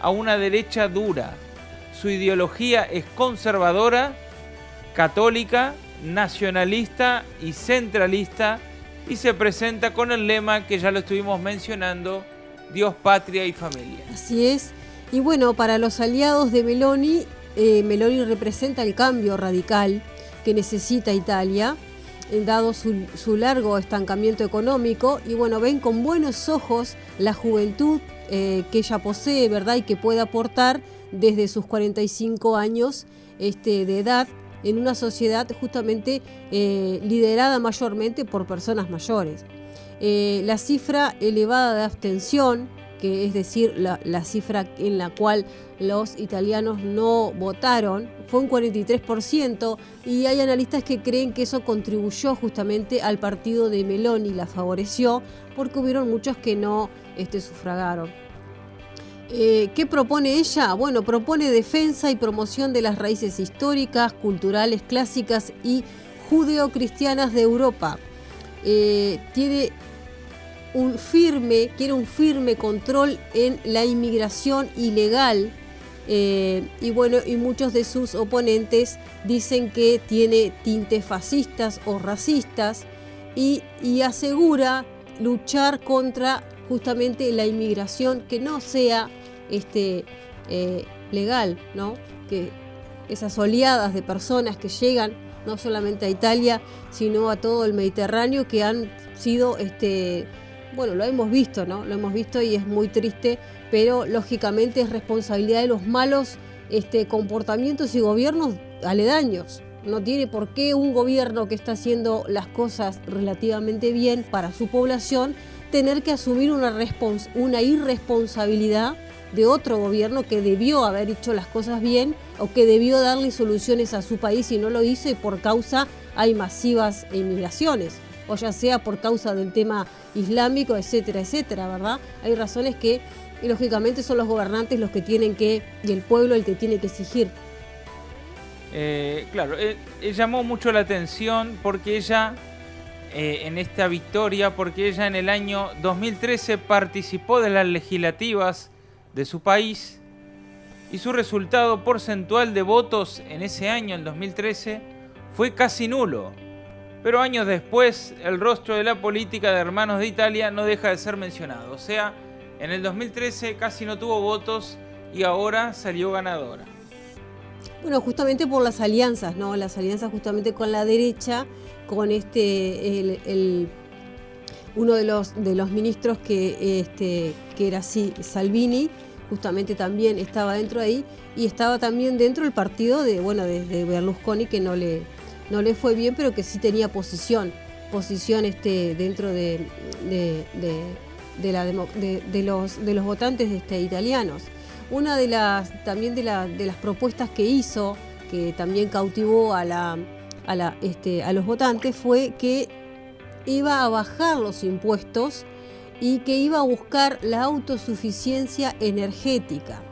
a 0.00 0.10
una 0.10 0.38
derecha 0.38 0.88
dura. 0.88 1.34
Su 1.92 2.08
ideología 2.08 2.82
es 2.84 3.04
conservadora, 3.14 4.14
católica, 4.96 5.74
nacionalista 6.02 7.22
y 7.42 7.52
centralista 7.52 8.58
y 9.08 9.16
se 9.16 9.34
presenta 9.34 9.92
con 9.92 10.10
el 10.10 10.26
lema 10.26 10.66
que 10.66 10.78
ya 10.78 10.90
lo 10.90 11.00
estuvimos 11.00 11.38
mencionando, 11.38 12.24
Dios, 12.72 12.94
patria 13.02 13.44
y 13.44 13.52
familia. 13.52 14.04
Así 14.12 14.46
es. 14.46 14.70
Y 15.12 15.20
bueno, 15.20 15.52
para 15.52 15.76
los 15.76 16.00
aliados 16.00 16.50
de 16.50 16.64
Meloni, 16.64 17.24
eh, 17.56 17.82
Meloni 17.82 18.24
representa 18.24 18.82
el 18.82 18.94
cambio 18.94 19.36
radical 19.36 20.02
que 20.44 20.54
necesita 20.54 21.12
Italia, 21.12 21.76
eh, 22.32 22.42
dado 22.44 22.72
su, 22.72 23.36
largo 23.36 23.76
estancamiento 23.76 24.44
económico, 24.44 25.20
y 25.26 25.34
bueno, 25.34 25.60
ven 25.60 25.78
con 25.78 26.02
buenos 26.02 26.48
ojos 26.48 26.96
la 27.18 27.34
juventud 27.34 28.00
eh, 28.30 28.64
que 28.72 28.78
ella 28.78 28.98
posee, 28.98 29.48
¿verdad? 29.50 29.76
Y 29.76 29.82
que 29.82 29.96
puede 29.96 30.20
aportar 30.20 30.80
desde 31.12 31.48
sus 31.48 31.66
45 31.66 32.56
años 32.56 33.06
este, 33.38 33.84
de 33.84 34.00
edad 34.00 34.26
en 34.62 34.78
una 34.78 34.94
sociedad 34.94 35.46
justamente 35.60 36.22
eh, 36.50 37.00
liderada 37.02 37.58
mayormente 37.58 38.24
por 38.24 38.46
personas 38.46 38.90
mayores. 38.90 39.44
la 40.00 40.58
cifra 40.58 41.14
elevada 41.20 41.74
de 41.74 41.84
abstención 41.84 42.68
que 43.00 43.26
es 43.26 43.34
decir, 43.34 43.74
la, 43.76 44.24
cifra 44.24 44.66
en 44.78 44.98
la 44.98 45.10
cual 45.10 45.44
los 45.78 46.18
italianos 46.18 46.82
no 46.82 47.32
votaron, 47.32 48.08
fue 48.26 48.40
un 48.40 48.48
43%, 48.48 49.78
y 50.04 50.26
hay 50.26 50.40
analistas 50.40 50.82
que 50.82 51.02
creen 51.02 51.32
que 51.32 51.42
eso 51.42 51.64
contribuyó 51.64 52.34
justamente 52.34 53.02
al 53.02 53.18
partido 53.18 53.68
de 53.68 53.84
Meloni, 53.84 54.30
la 54.30 54.46
favoreció, 54.46 55.22
porque 55.54 55.78
hubieron 55.78 56.10
muchos 56.10 56.36
que 56.36 56.56
no 56.56 56.90
este, 57.16 57.40
sufragaron. 57.40 58.25
Eh, 59.30 59.70
¿Qué 59.74 59.86
propone 59.86 60.38
ella? 60.38 60.74
Bueno, 60.74 61.02
propone 61.02 61.50
defensa 61.50 62.10
y 62.10 62.16
promoción 62.16 62.72
de 62.72 62.82
las 62.82 62.98
raíces 62.98 63.40
históricas, 63.40 64.12
culturales, 64.12 64.82
clásicas 64.82 65.52
y 65.64 65.84
judeocristianas 66.30 67.32
de 67.32 67.42
Europa. 67.42 67.98
Eh, 68.64 69.20
tiene 69.34 69.72
un 70.74 70.98
firme, 70.98 71.70
quiere 71.76 71.92
un 71.92 72.06
firme 72.06 72.56
control 72.56 73.18
en 73.34 73.58
la 73.64 73.84
inmigración 73.84 74.68
ilegal. 74.76 75.50
Eh, 76.08 76.68
y 76.80 76.90
bueno, 76.90 77.18
y 77.26 77.36
muchos 77.36 77.72
de 77.72 77.82
sus 77.82 78.14
oponentes 78.14 78.98
dicen 79.24 79.72
que 79.72 80.00
tiene 80.06 80.52
tintes 80.62 81.04
fascistas 81.04 81.80
o 81.84 81.98
racistas 81.98 82.84
y, 83.34 83.62
asegura 84.02 84.84
luchar 85.20 85.80
contra 85.80 86.42
justamente 86.68 87.30
la 87.32 87.46
inmigración 87.46 88.22
que 88.28 88.40
no 88.40 88.60
sea 88.60 89.08
este, 89.50 90.04
eh, 90.48 90.84
legal, 91.12 91.58
¿no? 91.74 91.94
Que 92.28 92.50
esas 93.08 93.38
oleadas 93.38 93.94
de 93.94 94.02
personas 94.02 94.56
que 94.56 94.68
llegan 94.68 95.12
no 95.46 95.56
solamente 95.56 96.06
a 96.06 96.08
Italia, 96.08 96.60
sino 96.90 97.30
a 97.30 97.36
todo 97.36 97.64
el 97.64 97.72
Mediterráneo, 97.72 98.48
que 98.48 98.64
han 98.64 98.90
sido 99.14 99.58
este, 99.58 100.26
bueno, 100.74 100.94
lo 100.94 101.04
hemos 101.04 101.30
visto, 101.30 101.66
¿no? 101.66 101.84
Lo 101.84 101.94
hemos 101.94 102.12
visto 102.12 102.42
y 102.42 102.54
es 102.54 102.66
muy 102.66 102.88
triste, 102.88 103.38
pero 103.70 104.06
lógicamente 104.06 104.80
es 104.80 104.90
responsabilidad 104.90 105.62
de 105.62 105.68
los 105.68 105.86
malos 105.86 106.36
este, 106.68 107.06
comportamientos 107.06 107.94
y 107.94 108.00
gobiernos 108.00 108.54
aledaños. 108.84 109.62
No 109.86 110.02
tiene 110.02 110.26
por 110.26 110.48
qué 110.48 110.74
un 110.74 110.92
gobierno 110.92 111.46
que 111.46 111.54
está 111.54 111.72
haciendo 111.72 112.24
las 112.28 112.48
cosas 112.48 113.00
relativamente 113.06 113.92
bien 113.92 114.24
para 114.28 114.52
su 114.52 114.66
población 114.66 115.36
tener 115.70 116.02
que 116.02 116.12
asumir 116.12 116.52
una, 116.52 117.62
irresponsabilidad 117.62 118.96
de 119.32 119.46
otro 119.46 119.78
gobierno 119.78 120.24
que 120.24 120.40
debió 120.40 120.84
haber 120.84 121.10
hecho 121.10 121.34
las 121.34 121.46
cosas 121.46 121.80
bien 121.80 122.14
o 122.38 122.52
que 122.52 122.66
debió 122.66 123.00
darle 123.00 123.30
soluciones 123.30 123.94
a 123.94 124.02
su 124.02 124.18
país 124.18 124.50
y 124.52 124.58
no 124.58 124.70
lo 124.70 124.82
hizo 124.82 125.08
y 125.08 125.14
por 125.14 125.40
causa 125.40 125.86
hay 126.14 126.34
masivas 126.34 127.06
inmigraciones 127.12 127.94
o 128.28 128.34
ya 128.36 128.52
sea 128.52 128.82
por 128.82 128.98
causa 128.98 129.34
del 129.34 129.52
tema 129.52 129.86
islámico, 130.14 130.76
etcétera, 130.76 131.20
etcétera, 131.20 131.68
¿verdad? 131.68 132.00
Hay 132.24 132.34
razones 132.34 132.74
que, 132.74 133.00
lógicamente, 133.42 134.02
son 134.02 134.16
los 134.16 134.26
gobernantes 134.26 134.80
los 134.80 134.90
que 134.90 135.02
tienen 135.02 135.36
que, 135.36 135.62
y 135.84 135.92
el 135.92 136.00
pueblo 136.00 136.34
el 136.34 136.44
que 136.44 136.56
tiene 136.56 136.78
que 136.78 136.88
exigir. 136.88 137.28
Eh, 138.72 139.26
claro, 139.32 139.58
eh, 139.58 139.76
eh, 140.02 140.12
llamó 140.12 140.42
mucho 140.42 140.72
la 140.72 140.80
atención 140.80 141.58
porque 141.62 141.96
ella, 141.96 142.34
en 143.12 143.56
esta 143.56 143.88
victoria, 143.88 144.54
porque 144.54 144.88
ella 144.88 145.06
en 145.06 145.16
el 145.16 145.30
año 145.30 145.70
2013 145.80 146.58
participó 146.58 147.40
de 147.40 147.48
las 147.48 147.66
legislativas 147.66 148.70
de 149.14 149.24
su 149.24 149.40
país 149.40 150.00
y 150.92 150.98
su 150.98 151.12
resultado 151.12 151.82
porcentual 151.82 152.52
de 152.52 152.60
votos 152.60 153.22
en 153.30 153.42
ese 153.42 153.70
año, 153.70 153.94
en 153.94 154.04
2013, 154.04 154.82
fue 155.32 155.54
casi 155.54 155.88
nulo 155.88 156.32
pero 157.06 157.20
años 157.20 157.46
después 157.46 158.16
el 158.24 158.40
rostro 158.40 158.74
de 158.74 158.82
la 158.82 158.96
política 158.96 159.52
de 159.52 159.60
Hermanos 159.60 160.00
de 160.00 160.08
Italia 160.08 160.50
no 160.50 160.64
deja 160.64 160.88
de 160.88 160.98
ser 160.98 161.16
mencionado. 161.16 161.72
O 161.72 161.78
sea, 161.78 162.12
en 162.58 162.72
el 162.72 162.82
2013 162.82 163.54
casi 163.54 163.84
no 163.84 163.96
tuvo 163.96 164.20
votos 164.20 164.76
y 165.14 165.22
ahora 165.22 165.72
salió 165.72 166.10
ganadora. 166.10 166.64
Bueno, 167.86 168.00
justamente 168.00 168.48
por 168.48 168.64
las 168.64 168.80
alianzas, 168.80 169.36
¿no? 169.36 169.54
Las 169.54 169.78
alianzas 169.78 170.10
justamente 170.10 170.52
con 170.52 170.72
la 170.72 170.84
derecha, 170.84 171.46
con 171.86 172.10
este, 172.10 172.98
el, 172.98 173.68
uno 174.74 174.94
de 174.94 175.04
los, 175.04 175.36
de 175.36 175.54
los 175.54 175.70
ministros 175.70 176.18
que, 176.18 176.80
este, 176.80 177.32
que 177.56 177.68
era 177.68 177.78
así, 177.78 178.12
Salvini, 178.22 178.90
justamente 179.30 179.76
también 179.76 180.18
estaba 180.18 180.54
dentro 180.54 180.80
ahí 180.80 181.04
y 181.36 181.46
estaba 181.46 181.78
también 181.78 182.18
dentro 182.18 182.42
del 182.42 182.52
partido 182.52 183.04
de, 183.04 183.20
bueno, 183.20 183.44
de, 183.44 183.84
Berlusconi 183.84 184.46
que 184.46 184.58
no 184.58 184.74
le, 184.74 185.02
no 185.50 185.62
le 185.62 185.76
fue 185.76 185.94
bien, 185.94 186.16
pero 186.16 186.34
que 186.34 186.42
sí 186.42 186.58
tenía 186.58 186.88
posición, 186.88 187.52
posición 187.92 188.46
este, 188.46 188.96
dentro 188.96 189.28
de, 189.28 189.64
de, 190.08 191.52
la, 191.52 191.64
de, 191.64 192.42
los, 192.42 192.84
de 192.84 192.94
los 192.94 193.04
votantes 193.04 193.52
este, 193.52 193.80
italianos. 193.80 194.42
Una 194.90 195.16
de 195.16 195.26
las, 195.28 195.84
también 195.84 196.14
de, 196.14 196.22
de 196.22 196.66
las 196.66 196.76
propuestas 196.76 197.28
que 197.30 197.44
hizo, 197.44 197.96
que 198.30 198.52
también 198.52 198.88
cautivó 198.88 199.54
a, 199.54 199.64
la, 199.64 199.98
a, 200.46 200.54
la, 200.54 200.76
este, 200.82 201.22
a 201.22 201.32
los 201.32 201.44
votantes, 201.44 201.96
fue 201.96 202.34
que 202.38 202.68
iba 203.46 203.84
a 203.84 203.88
bajar 203.88 204.38
los 204.38 204.62
impuestos 204.64 205.44
y 206.00 206.18
que 206.20 206.36
iba 206.36 206.58
a 206.58 206.62
buscar 206.62 207.18
la 207.22 207.42
autosuficiencia 207.42 208.74
energética 208.80 209.82